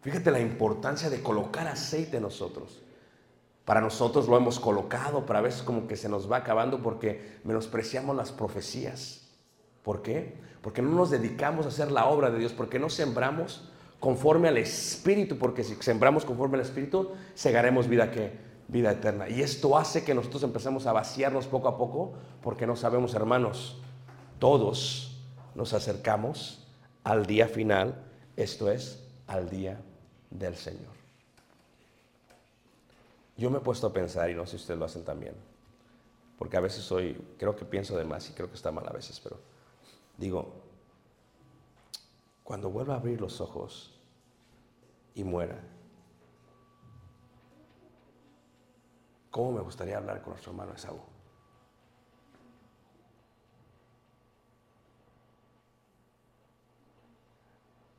Fíjate 0.00 0.30
la 0.30 0.40
importancia 0.40 1.10
de 1.10 1.22
colocar 1.22 1.66
aceite 1.68 2.16
en 2.16 2.22
nosotros. 2.22 2.82
Para 3.66 3.82
nosotros 3.82 4.28
lo 4.28 4.36
hemos 4.36 4.58
colocado, 4.58 5.26
pero 5.26 5.38
a 5.38 5.42
veces 5.42 5.62
como 5.62 5.86
que 5.86 5.96
se 5.96 6.08
nos 6.08 6.30
va 6.30 6.38
acabando 6.38 6.82
porque 6.82 7.38
menospreciamos 7.44 8.16
las 8.16 8.32
profecías. 8.32 9.28
¿Por 9.82 10.02
qué? 10.02 10.38
Porque 10.62 10.82
no 10.82 10.90
nos 10.90 11.10
dedicamos 11.10 11.66
a 11.66 11.68
hacer 11.68 11.92
la 11.92 12.06
obra 12.06 12.30
de 12.30 12.38
Dios, 12.38 12.52
porque 12.52 12.78
no 12.78 12.88
sembramos 12.88 13.70
conforme 13.98 14.48
al 14.48 14.56
Espíritu, 14.56 15.38
porque 15.38 15.62
si 15.62 15.74
sembramos 15.76 16.24
conforme 16.24 16.56
al 16.56 16.64
Espíritu, 16.64 17.12
segaremos 17.34 17.86
vida 17.86 18.10
que 18.10 18.49
vida 18.70 18.92
eterna. 18.92 19.28
Y 19.28 19.42
esto 19.42 19.76
hace 19.76 20.04
que 20.04 20.14
nosotros 20.14 20.42
empecemos 20.42 20.86
a 20.86 20.92
vaciarnos 20.92 21.46
poco 21.46 21.68
a 21.68 21.76
poco, 21.76 22.12
porque 22.42 22.66
no 22.66 22.76
sabemos, 22.76 23.14
hermanos, 23.14 23.78
todos 24.38 25.20
nos 25.54 25.72
acercamos 25.72 26.66
al 27.04 27.26
día 27.26 27.48
final, 27.48 27.94
esto 28.36 28.70
es, 28.70 29.02
al 29.26 29.50
día 29.50 29.80
del 30.30 30.56
Señor. 30.56 30.92
Yo 33.36 33.50
me 33.50 33.58
he 33.58 33.60
puesto 33.60 33.88
a 33.88 33.92
pensar, 33.92 34.30
y 34.30 34.34
no 34.34 34.44
sé 34.44 34.52
si 34.52 34.56
ustedes 34.56 34.78
lo 34.78 34.86
hacen 34.86 35.04
también, 35.04 35.34
porque 36.38 36.56
a 36.56 36.60
veces 36.60 36.84
soy, 36.84 37.14
creo 37.38 37.56
que 37.56 37.64
pienso 37.64 37.96
de 37.96 38.04
más 38.04 38.28
y 38.30 38.32
creo 38.32 38.48
que 38.48 38.56
está 38.56 38.70
mal 38.70 38.86
a 38.86 38.92
veces, 38.92 39.18
pero 39.20 39.38
digo, 40.16 40.52
cuando 42.44 42.70
vuelva 42.70 42.94
a 42.94 42.96
abrir 42.98 43.20
los 43.20 43.40
ojos 43.40 43.94
y 45.14 45.24
muera, 45.24 45.58
¿cómo 49.30 49.52
me 49.52 49.60
gustaría 49.60 49.96
hablar 49.96 50.20
con 50.22 50.30
nuestro 50.30 50.52
hermano 50.52 50.74
Esaú? 50.74 51.00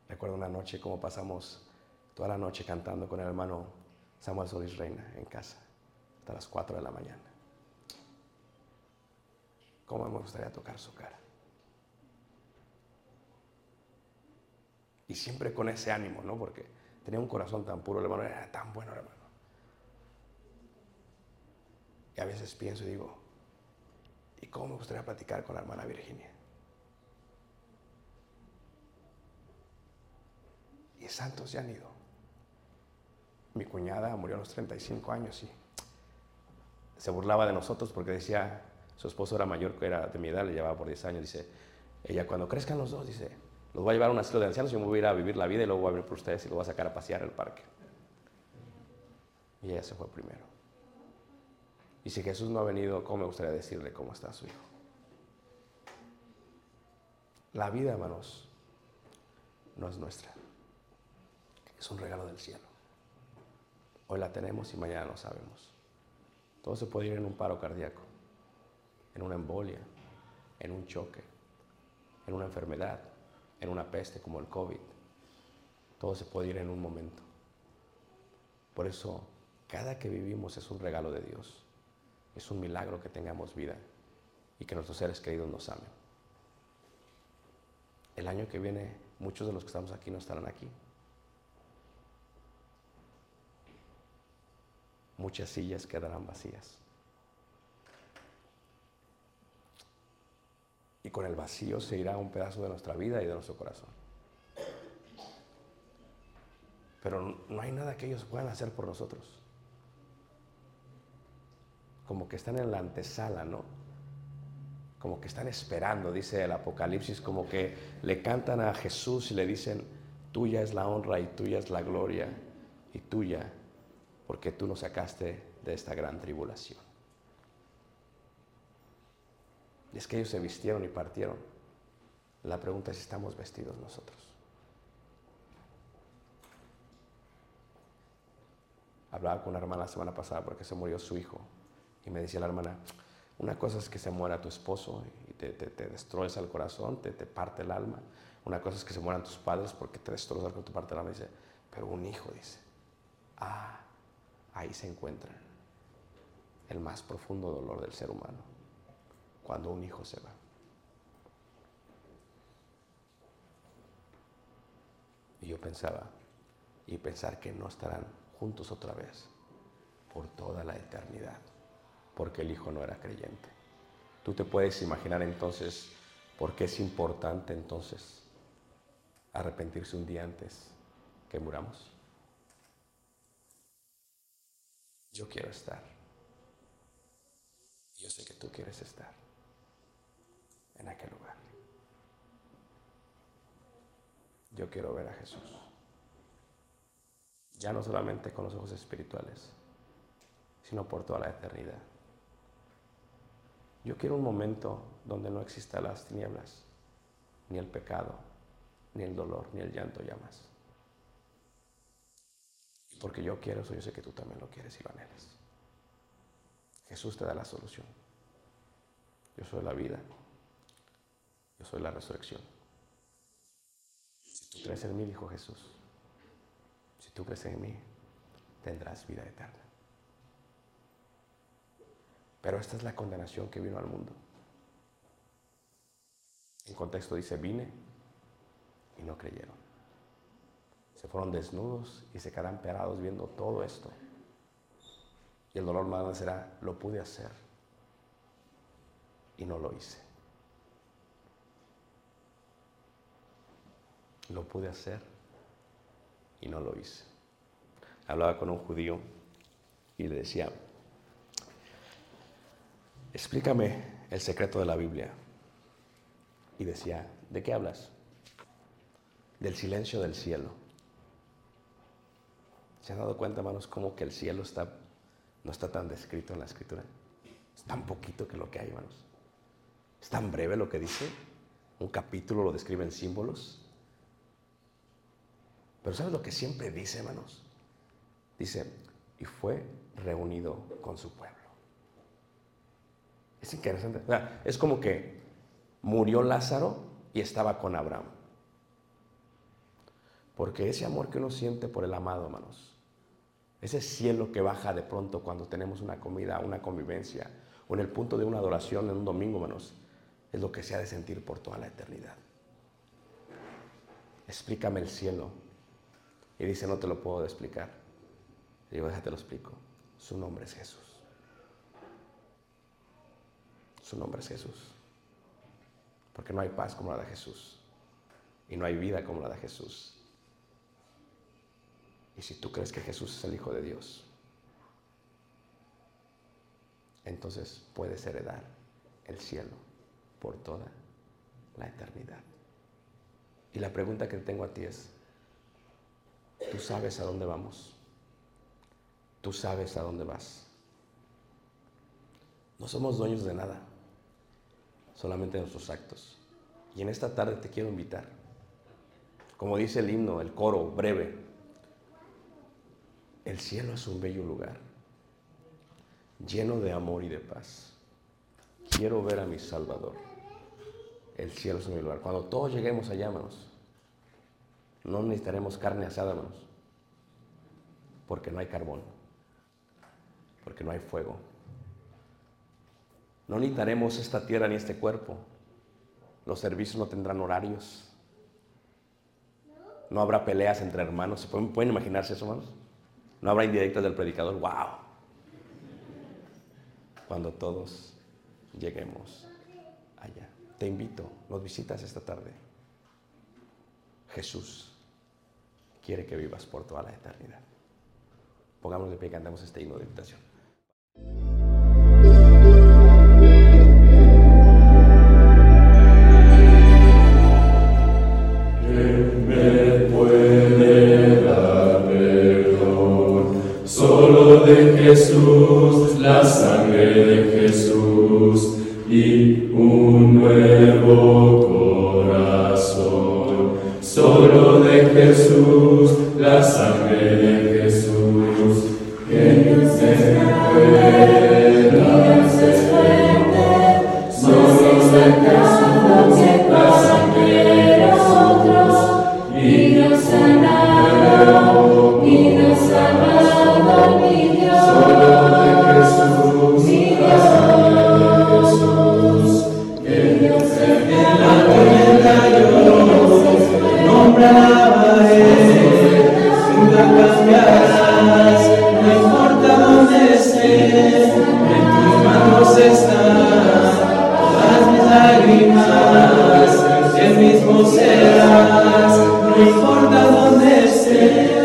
Recuerdo 0.07 0.35
una 0.35 0.49
noche 0.49 0.79
como 0.79 0.99
pasamos 0.99 1.67
toda 2.13 2.29
la 2.29 2.37
noche 2.37 2.65
cantando 2.65 3.07
con 3.07 3.19
el 3.19 3.27
hermano 3.27 3.65
Samuel 4.19 4.47
Solís 4.47 4.77
Reina 4.77 5.13
en 5.15 5.25
casa, 5.25 5.57
hasta 6.19 6.33
las 6.33 6.47
4 6.47 6.75
de 6.75 6.81
la 6.81 6.91
mañana. 6.91 7.23
¿Cómo 9.85 10.07
me 10.07 10.19
gustaría 10.19 10.51
tocar 10.51 10.77
su 10.77 10.93
cara? 10.93 11.17
Y 15.07 15.15
siempre 15.15 15.53
con 15.53 15.67
ese 15.69 15.91
ánimo, 15.91 16.21
¿no? 16.21 16.37
Porque 16.37 16.65
tenía 17.03 17.19
un 17.19 17.27
corazón 17.27 17.65
tan 17.65 17.81
puro, 17.81 17.99
el 17.99 18.05
hermano 18.05 18.23
era 18.23 18.49
tan 18.51 18.71
bueno, 18.73 18.93
hermano. 18.93 19.20
A 22.21 22.25
veces 22.25 22.53
pienso 22.53 22.83
y 22.83 22.87
digo, 22.89 23.17
¿y 24.41 24.45
cómo 24.45 24.67
me 24.67 24.75
gustaría 24.75 25.03
platicar 25.03 25.43
con 25.43 25.55
la 25.55 25.61
hermana 25.61 25.85
Virginia? 25.85 26.29
Y 30.99 31.07
santos 31.07 31.49
se 31.49 31.57
han 31.57 31.71
ido. 31.71 31.89
Mi 33.55 33.65
cuñada 33.65 34.15
murió 34.15 34.35
a 34.35 34.39
los 34.39 34.49
35 34.49 35.11
años 35.11 35.41
y 35.41 35.49
se 36.95 37.09
burlaba 37.09 37.47
de 37.47 37.53
nosotros 37.53 37.91
porque 37.91 38.11
decía, 38.11 38.61
su 38.97 39.07
esposo 39.07 39.35
era 39.35 39.47
mayor, 39.47 39.73
que 39.79 39.87
era 39.87 40.05
de 40.05 40.19
mi 40.19 40.27
edad, 40.27 40.45
le 40.45 40.53
llevaba 40.53 40.77
por 40.77 40.85
10 40.85 41.05
años, 41.05 41.21
dice, 41.21 41.49
ella 42.03 42.27
cuando 42.27 42.47
crezcan 42.47 42.77
los 42.77 42.91
dos, 42.91 43.07
dice, 43.07 43.31
los 43.73 43.83
voy 43.83 43.91
a 43.91 43.93
llevar 43.93 44.09
a 44.09 44.13
un 44.13 44.19
asilo 44.19 44.41
de 44.41 44.45
ancianos 44.45 44.71
y 44.71 44.77
me 44.77 44.85
voy 44.85 44.97
a 44.97 44.99
ir 44.99 45.05
a 45.07 45.13
vivir 45.13 45.35
la 45.35 45.47
vida 45.47 45.63
y 45.63 45.65
luego 45.65 45.81
voy 45.81 45.89
a 45.89 45.93
venir 45.93 46.05
por 46.05 46.19
ustedes 46.19 46.45
y 46.45 46.49
los 46.49 46.55
voy 46.55 46.61
a 46.61 46.65
sacar 46.65 46.85
a 46.85 46.93
pasear 46.93 47.23
al 47.23 47.31
parque. 47.31 47.63
Y 49.63 49.71
ella 49.71 49.81
se 49.81 49.95
fue 49.95 50.07
primero. 50.07 50.60
Y 52.03 52.09
si 52.09 52.23
Jesús 52.23 52.49
no 52.49 52.59
ha 52.59 52.63
venido, 52.63 53.03
¿cómo 53.03 53.17
me 53.17 53.25
gustaría 53.25 53.51
decirle 53.51 53.93
cómo 53.93 54.13
está 54.13 54.33
su 54.33 54.45
hijo? 54.45 54.61
La 57.53 57.69
vida, 57.69 57.91
hermanos, 57.91 58.47
no 59.75 59.87
es 59.87 59.97
nuestra. 59.97 60.31
Es 61.77 61.91
un 61.91 61.97
regalo 61.97 62.25
del 62.25 62.39
cielo. 62.39 62.63
Hoy 64.07 64.19
la 64.19 64.31
tenemos 64.31 64.73
y 64.73 64.77
mañana 64.77 65.05
no 65.05 65.17
sabemos. 65.17 65.71
Todo 66.63 66.75
se 66.75 66.85
puede 66.85 67.07
ir 67.07 67.13
en 67.13 67.25
un 67.25 67.33
paro 67.33 67.59
cardíaco, 67.59 68.01
en 69.15 69.21
una 69.21 69.35
embolia, 69.35 69.79
en 70.59 70.71
un 70.71 70.85
choque, 70.85 71.23
en 72.27 72.33
una 72.33 72.45
enfermedad, 72.45 72.99
en 73.59 73.69
una 73.69 73.89
peste 73.89 74.21
como 74.21 74.39
el 74.39 74.47
COVID. 74.47 74.79
Todo 75.99 76.15
se 76.15 76.25
puede 76.25 76.49
ir 76.49 76.57
en 76.57 76.69
un 76.69 76.81
momento. 76.81 77.21
Por 78.73 78.87
eso, 78.87 79.21
cada 79.67 79.99
que 79.99 80.09
vivimos 80.09 80.57
es 80.57 80.69
un 80.71 80.79
regalo 80.79 81.11
de 81.11 81.21
Dios. 81.21 81.63
Es 82.35 82.49
un 82.51 82.59
milagro 82.59 83.01
que 83.01 83.09
tengamos 83.09 83.53
vida 83.53 83.75
y 84.59 84.65
que 84.65 84.75
nuestros 84.75 84.97
seres 84.97 85.19
queridos 85.19 85.49
nos 85.49 85.67
amen. 85.69 86.01
El 88.15 88.27
año 88.27 88.47
que 88.47 88.59
viene, 88.59 88.95
muchos 89.19 89.47
de 89.47 89.53
los 89.53 89.63
que 89.63 89.67
estamos 89.67 89.91
aquí 89.91 90.11
no 90.11 90.17
estarán 90.17 90.45
aquí. 90.45 90.67
Muchas 95.17 95.49
sillas 95.49 95.87
quedarán 95.87 96.25
vacías. 96.25 96.77
Y 101.03 101.09
con 101.09 101.25
el 101.25 101.35
vacío 101.35 101.81
se 101.81 101.97
irá 101.97 102.17
un 102.17 102.31
pedazo 102.31 102.61
de 102.61 102.69
nuestra 102.69 102.95
vida 102.95 103.21
y 103.21 103.25
de 103.25 103.33
nuestro 103.33 103.55
corazón. 103.55 103.89
Pero 107.01 107.21
no 107.49 107.61
hay 107.61 107.71
nada 107.71 107.97
que 107.97 108.05
ellos 108.05 108.23
puedan 108.25 108.47
hacer 108.47 108.71
por 108.71 108.85
nosotros. 108.85 109.40
Como 112.11 112.27
que 112.27 112.35
están 112.35 112.57
en 112.57 112.69
la 112.69 112.79
antesala, 112.79 113.45
¿no? 113.45 113.63
Como 114.99 115.21
que 115.21 115.29
están 115.29 115.47
esperando, 115.47 116.11
dice 116.11 116.43
el 116.43 116.51
Apocalipsis, 116.51 117.21
como 117.21 117.47
que 117.47 117.73
le 118.01 118.21
cantan 118.21 118.59
a 118.59 118.73
Jesús 118.73 119.31
y 119.31 119.33
le 119.33 119.47
dicen, 119.47 119.81
tuya 120.33 120.61
es 120.61 120.73
la 120.73 120.85
honra 120.89 121.21
y 121.21 121.27
tuya 121.27 121.59
es 121.59 121.69
la 121.69 121.81
gloria 121.81 122.27
y 122.93 122.99
tuya, 122.99 123.49
porque 124.27 124.51
tú 124.51 124.67
nos 124.67 124.81
sacaste 124.81 125.41
de 125.63 125.73
esta 125.73 125.95
gran 125.95 126.19
tribulación. 126.19 126.79
Y 129.93 129.97
es 129.97 130.05
que 130.05 130.17
ellos 130.17 130.27
se 130.27 130.41
vistieron 130.41 130.83
y 130.83 130.89
partieron. 130.89 131.37
La 132.43 132.59
pregunta 132.59 132.91
es 132.91 132.97
si 132.97 133.03
estamos 133.03 133.37
vestidos 133.37 133.77
nosotros. 133.77 134.19
Hablaba 139.13 139.41
con 139.41 139.51
una 139.51 139.59
hermana 139.59 139.83
la 139.83 139.87
semana 139.87 140.13
pasada 140.13 140.43
porque 140.43 140.65
se 140.65 140.75
murió 140.75 140.99
su 140.99 141.15
hijo. 141.15 141.39
Y 142.05 142.09
me 142.09 142.21
decía 142.21 142.39
la 142.39 142.47
hermana, 142.47 142.77
una 143.37 143.57
cosa 143.57 143.79
es 143.79 143.89
que 143.89 143.99
se 143.99 144.11
muera 144.11 144.41
tu 144.41 144.47
esposo 144.49 145.03
y 145.29 145.33
te, 145.33 145.51
destroza 145.51 146.39
el 146.39 146.49
corazón, 146.49 147.01
te, 147.01 147.11
te, 147.11 147.25
parte 147.25 147.63
el 147.63 147.71
alma. 147.71 147.99
Una 148.45 148.61
cosa 148.61 148.77
es 148.77 148.83
que 148.83 148.93
se 148.93 148.99
mueran 148.99 149.23
tus 149.23 149.37
padres 149.37 149.73
porque 149.73 149.99
te 149.99 150.11
destroza 150.11 150.47
el 150.47 150.63
te 150.63 150.71
parte 150.71 150.93
el 150.93 150.99
alma. 150.99 151.11
Dice, 151.11 151.27
pero 151.69 151.87
un 151.87 152.05
hijo, 152.05 152.31
dice, 152.31 152.59
ah, 153.37 153.79
ahí 154.53 154.73
se 154.73 154.87
encuentra 154.87 155.31
el 156.69 156.79
más 156.79 157.01
profundo 157.01 157.51
dolor 157.51 157.81
del 157.81 157.93
ser 157.93 158.09
humano, 158.09 158.39
cuando 159.43 159.71
un 159.71 159.83
hijo 159.83 160.05
se 160.05 160.19
va. 160.19 160.29
Y 165.41 165.47
yo 165.47 165.59
pensaba, 165.59 166.03
y 166.87 166.97
pensar 166.97 167.39
que 167.39 167.51
no 167.51 167.67
estarán 167.67 168.05
juntos 168.39 168.71
otra 168.71 168.93
vez 168.93 169.25
por 170.13 170.27
toda 170.29 170.63
la 170.63 170.75
eternidad, 170.75 171.39
porque 172.21 172.43
el 172.43 172.51
hijo 172.51 172.71
no 172.71 172.83
era 172.83 172.99
creyente. 172.99 173.49
Tú 174.23 174.35
te 174.35 174.45
puedes 174.45 174.79
imaginar 174.83 175.23
entonces 175.23 175.89
por 176.37 176.55
qué 176.55 176.65
es 176.65 176.79
importante 176.79 177.51
entonces 177.51 178.21
arrepentirse 179.33 179.97
un 179.97 180.05
día 180.05 180.23
antes 180.23 180.67
que 181.31 181.39
muramos. 181.39 181.89
Yo 185.11 185.27
quiero 185.27 185.49
estar. 185.49 185.81
Yo 187.97 188.07
sé 188.07 188.23
que 188.23 188.35
tú 188.35 188.51
quieres 188.51 188.79
estar 188.79 189.11
en 190.77 190.89
aquel 190.89 191.09
lugar. 191.09 191.35
Yo 194.51 194.69
quiero 194.69 194.93
ver 194.93 195.07
a 195.07 195.13
Jesús. 195.13 195.57
Ya 197.57 197.73
no 197.73 197.81
solamente 197.81 198.31
con 198.31 198.45
los 198.45 198.53
ojos 198.53 198.73
espirituales, 198.73 199.49
sino 200.61 200.87
por 200.87 201.03
toda 201.03 201.17
la 201.17 201.31
eternidad. 201.31 201.90
Yo 203.83 203.97
quiero 203.97 204.15
un 204.15 204.23
momento 204.23 204.83
donde 205.05 205.29
no 205.29 205.41
exista 205.41 205.81
las 205.81 206.05
tinieblas, 206.05 206.63
ni 207.49 207.57
el 207.57 207.67
pecado, 207.67 208.15
ni 208.93 209.03
el 209.03 209.15
dolor, 209.15 209.47
ni 209.53 209.61
el 209.61 209.71
llanto 209.71 210.03
ya 210.03 210.15
más. 210.17 210.41
Porque 212.99 213.23
yo 213.23 213.39
quiero 213.39 213.61
eso, 213.61 213.73
yo 213.73 213.81
sé 213.81 213.91
que 213.91 214.01
tú 214.01 214.11
también 214.11 214.39
lo 214.39 214.47
quieres 214.49 214.79
y 214.79 214.83
lo 214.83 214.91
anhelas. 214.91 215.27
Jesús 216.87 217.17
te 217.17 217.25
da 217.25 217.33
la 217.33 217.45
solución. 217.45 217.87
Yo 219.37 219.45
soy 219.45 219.63
la 219.63 219.73
vida. 219.73 219.99
Yo 221.57 221.65
soy 221.65 221.81
la 221.81 221.89
resurrección. 221.89 222.41
Si 224.23 224.59
tú 224.59 224.63
crees 224.63 224.83
en 224.83 224.97
mí, 224.97 225.05
dijo 225.05 225.27
Jesús, 225.27 225.71
si 226.99 227.09
tú 227.11 227.25
crees 227.25 227.45
en 227.45 227.59
mí, 227.59 227.75
tendrás 228.63 229.07
vida 229.07 229.23
eterna. 229.23 229.70
Pero 232.41 232.59
esta 232.59 232.75
es 232.75 232.83
la 232.83 232.95
condenación 232.95 233.49
que 233.49 233.61
vino 233.61 233.77
al 233.77 233.85
mundo. 233.85 234.11
En 236.67 236.75
contexto 236.75 237.15
dice, 237.15 237.37
vine 237.37 237.71
y 238.97 239.03
no 239.03 239.17
creyeron. 239.17 239.55
Se 240.95 241.07
fueron 241.07 241.31
desnudos 241.31 242.03
y 242.13 242.19
se 242.19 242.31
quedarán 242.31 242.61
parados 242.61 243.01
viendo 243.01 243.25
todo 243.27 243.63
esto. 243.63 243.89
Y 245.53 245.59
el 245.59 245.65
dolor 245.65 245.85
más 245.85 246.17
será, 246.17 246.57
lo 246.61 246.77
pude 246.77 246.99
hacer 246.99 247.31
y 249.37 249.45
no 249.45 249.57
lo 249.57 249.75
hice. 249.75 249.97
Lo 254.29 254.43
pude 254.43 254.69
hacer 254.69 255.01
y 256.39 256.47
no 256.47 256.59
lo 256.59 256.77
hice. 256.77 257.03
Hablaba 258.07 258.37
con 258.37 258.49
un 258.49 258.59
judío 258.59 258.99
y 259.97 260.07
le 260.07 260.15
decía, 260.15 260.49
explícame 263.13 263.83
el 264.09 264.19
secreto 264.19 264.59
de 264.59 264.65
la 264.65 264.75
Biblia. 264.75 265.11
Y 266.59 266.65
decía, 266.65 267.07
¿de 267.29 267.41
qué 267.41 267.53
hablas? 267.53 267.89
Del 269.39 269.55
silencio 269.55 270.01
del 270.01 270.13
cielo. 270.13 270.51
¿Se 272.81 272.93
han 272.93 272.99
dado 272.99 273.17
cuenta, 273.17 273.39
hermanos, 273.39 273.67
cómo 273.67 273.95
que 273.95 274.03
el 274.03 274.11
cielo 274.11 274.43
está, 274.43 274.73
no 275.43 275.51
está 275.51 275.71
tan 275.71 275.87
descrito 275.87 276.33
en 276.33 276.39
la 276.39 276.45
escritura? 276.45 276.83
Es 277.55 277.63
tan 277.63 277.85
poquito 277.85 278.27
que 278.27 278.37
lo 278.37 278.49
que 278.49 278.59
hay, 278.59 278.67
hermanos. 278.67 278.95
Es 280.01 280.09
tan 280.09 280.31
breve 280.31 280.55
lo 280.55 280.69
que 280.69 280.79
dice. 280.79 281.09
Un 281.79 281.89
capítulo 281.89 282.43
lo 282.43 282.51
describe 282.51 282.83
en 282.83 282.91
símbolos. 282.91 283.61
Pero 285.83 285.95
¿sabes 285.95 286.11
lo 286.11 286.21
que 286.21 286.31
siempre 286.31 286.71
dice, 286.71 286.99
hermanos? 286.99 287.41
Dice, 288.37 288.65
y 289.19 289.25
fue 289.25 289.63
reunido 290.03 290.55
con 290.81 290.97
su 290.97 291.11
pueblo. 291.11 291.40
Es 293.41 293.53
interesante. 293.53 294.01
Es 294.45 294.57
como 294.57 294.79
que 294.79 295.19
murió 295.81 296.21
Lázaro 296.21 296.77
y 297.13 297.21
estaba 297.21 297.59
con 297.59 297.75
Abraham. 297.75 298.05
Porque 300.35 300.69
ese 300.69 300.85
amor 300.85 301.09
que 301.09 301.17
uno 301.17 301.29
siente 301.29 301.67
por 301.67 301.83
el 301.83 301.93
amado, 301.93 302.25
hermanos, 302.25 302.75
ese 303.61 303.81
cielo 303.81 304.31
que 304.31 304.41
baja 304.41 304.73
de 304.73 304.81
pronto 304.81 305.21
cuando 305.21 305.47
tenemos 305.47 305.81
una 305.81 305.99
comida, 305.99 306.39
una 306.39 306.61
convivencia, 306.61 307.29
o 307.67 307.73
en 307.75 307.79
el 307.79 307.89
punto 307.89 308.17
de 308.17 308.25
una 308.25 308.39
adoración 308.39 308.89
en 308.89 308.97
un 308.97 309.05
domingo, 309.05 309.37
hermanos, 309.37 309.75
es 310.31 310.41
lo 310.41 310.51
que 310.51 310.63
se 310.63 310.75
ha 310.75 310.79
de 310.79 310.87
sentir 310.87 311.23
por 311.23 311.39
toda 311.39 311.57
la 311.57 311.67
eternidad. 311.67 312.15
Explícame 314.27 314.79
el 314.79 314.89
cielo. 314.89 315.29
Y 316.39 316.45
dice, 316.45 316.65
no 316.65 316.77
te 316.77 316.87
lo 316.87 317.01
puedo 317.01 317.23
explicar. 317.23 317.69
Y 318.71 318.75
digo, 318.75 318.87
déjate 318.87 319.09
lo 319.09 319.15
explico. 319.15 319.51
Su 319.97 320.17
nombre 320.17 320.45
es 320.45 320.53
Jesús. 320.53 320.90
Su 323.91 323.97
nombre 323.97 324.21
es 324.21 324.29
Jesús. 324.29 324.55
Porque 326.13 326.31
no 326.31 326.39
hay 326.39 326.47
paz 326.47 326.75
como 326.75 326.93
la 326.93 326.99
de 326.99 327.07
Jesús. 327.07 327.59
Y 328.47 328.55
no 328.55 328.63
hay 328.63 328.77
vida 328.77 329.03
como 329.03 329.19
la 329.19 329.27
de 329.27 329.35
Jesús. 329.35 329.97
Y 332.15 332.21
si 332.21 332.35
tú 332.35 332.53
crees 332.53 332.71
que 332.71 332.79
Jesús 332.79 333.17
es 333.17 333.23
el 333.25 333.33
Hijo 333.33 333.51
de 333.51 333.61
Dios, 333.61 334.05
entonces 337.03 337.65
puedes 337.73 338.05
heredar 338.05 338.41
el 339.07 339.19
cielo 339.19 339.57
por 340.21 340.37
toda 340.37 340.67
la 341.57 341.67
eternidad. 341.67 342.21
Y 343.53 343.59
la 343.59 343.73
pregunta 343.73 344.07
que 344.07 344.19
tengo 344.19 344.45
a 344.45 344.53
ti 344.53 344.61
es, 344.61 344.89
¿tú 346.49 346.59
sabes 346.59 346.97
a 347.01 347.03
dónde 347.03 347.25
vamos? 347.25 347.75
¿Tú 349.19 349.33
sabes 349.33 349.75
a 349.75 349.81
dónde 349.81 350.05
vas? 350.05 350.47
No 352.57 352.69
somos 352.69 352.97
dueños 352.97 353.25
de 353.25 353.33
nada, 353.33 353.67
solamente 355.01 355.37
en 355.37 355.43
nuestros 355.43 355.69
actos. 355.71 356.17
Y 356.75 356.81
en 356.81 356.89
esta 356.89 357.13
tarde 357.15 357.35
te 357.37 357.49
quiero 357.49 357.69
invitar. 357.69 358.05
Como 359.35 359.57
dice 359.57 359.79
el 359.79 359.89
himno, 359.89 360.21
el 360.21 360.31
coro 360.33 360.69
breve, 360.69 361.15
el 363.25 363.39
cielo 363.39 363.73
es 363.73 363.87
un 363.87 363.99
bello 363.99 364.23
lugar, 364.23 364.57
lleno 366.25 366.59
de 366.59 366.71
amor 366.71 367.03
y 367.03 367.09
de 367.09 367.17
paz. 367.17 367.73
Quiero 368.69 369.03
ver 369.03 369.19
a 369.19 369.25
mi 369.25 369.39
Salvador. 369.39 369.95
El 371.17 371.31
cielo 371.31 371.59
es 371.59 371.67
un 371.67 371.81
lugar. 371.81 371.99
Cuando 371.99 372.23
todos 372.25 372.53
lleguemos 372.53 372.89
allá, 372.89 373.07
hermanos, 373.07 373.47
no 374.83 375.01
necesitaremos 375.01 375.57
carne 375.57 375.87
asada, 375.87 376.11
hermanos, 376.11 376.37
porque 378.07 378.29
no 378.29 378.39
hay 378.39 378.45
carbón, 378.45 378.81
porque 380.43 380.63
no 380.63 380.71
hay 380.71 380.79
fuego 380.79 381.30
no 383.31 383.39
necesitaremos 383.39 383.97
esta 383.97 384.27
tierra 384.27 384.49
ni 384.49 384.55
este 384.55 384.75
cuerpo. 384.75 385.15
Los 386.25 386.41
servicios 386.41 386.75
no 386.75 386.87
tendrán 386.87 387.21
horarios. 387.21 387.89
No 389.89 390.01
habrá 390.01 390.25
peleas 390.25 390.59
entre 390.59 390.83
hermanos. 390.83 391.25
Pueden, 391.27 391.69
imaginarse 391.69 392.11
eso, 392.11 392.25
hermanos? 392.25 392.51
No 393.21 393.31
habrá 393.31 393.45
indirectas 393.45 393.83
del 393.83 393.93
predicador. 393.93 394.37
¡Wow! 394.37 394.67
Cuando 397.07 397.31
todos 397.31 397.93
lleguemos 398.59 399.25
allá. 400.01 400.27
Te 400.57 400.67
invito, 400.67 401.09
nos 401.29 401.41
visitas 401.41 401.81
esta 401.83 402.01
tarde. 402.01 402.33
Jesús 404.09 404.73
quiere 405.85 406.05
que 406.05 406.17
vivas 406.17 406.45
por 406.45 406.67
toda 406.67 406.83
la 406.83 406.91
eternidad. 406.91 407.39
Pongamos 408.61 408.89
de 408.89 408.97
pie 408.97 409.07
y 409.07 409.11
cantemos 409.11 409.41
este 409.41 409.61
himno 409.61 409.77
de 409.77 409.85
invitación. 409.85 410.19
serás, 477.65 478.97
no 478.97 479.43
importa 479.43 480.05
dónde 480.11 480.65
estés. 480.65 481.40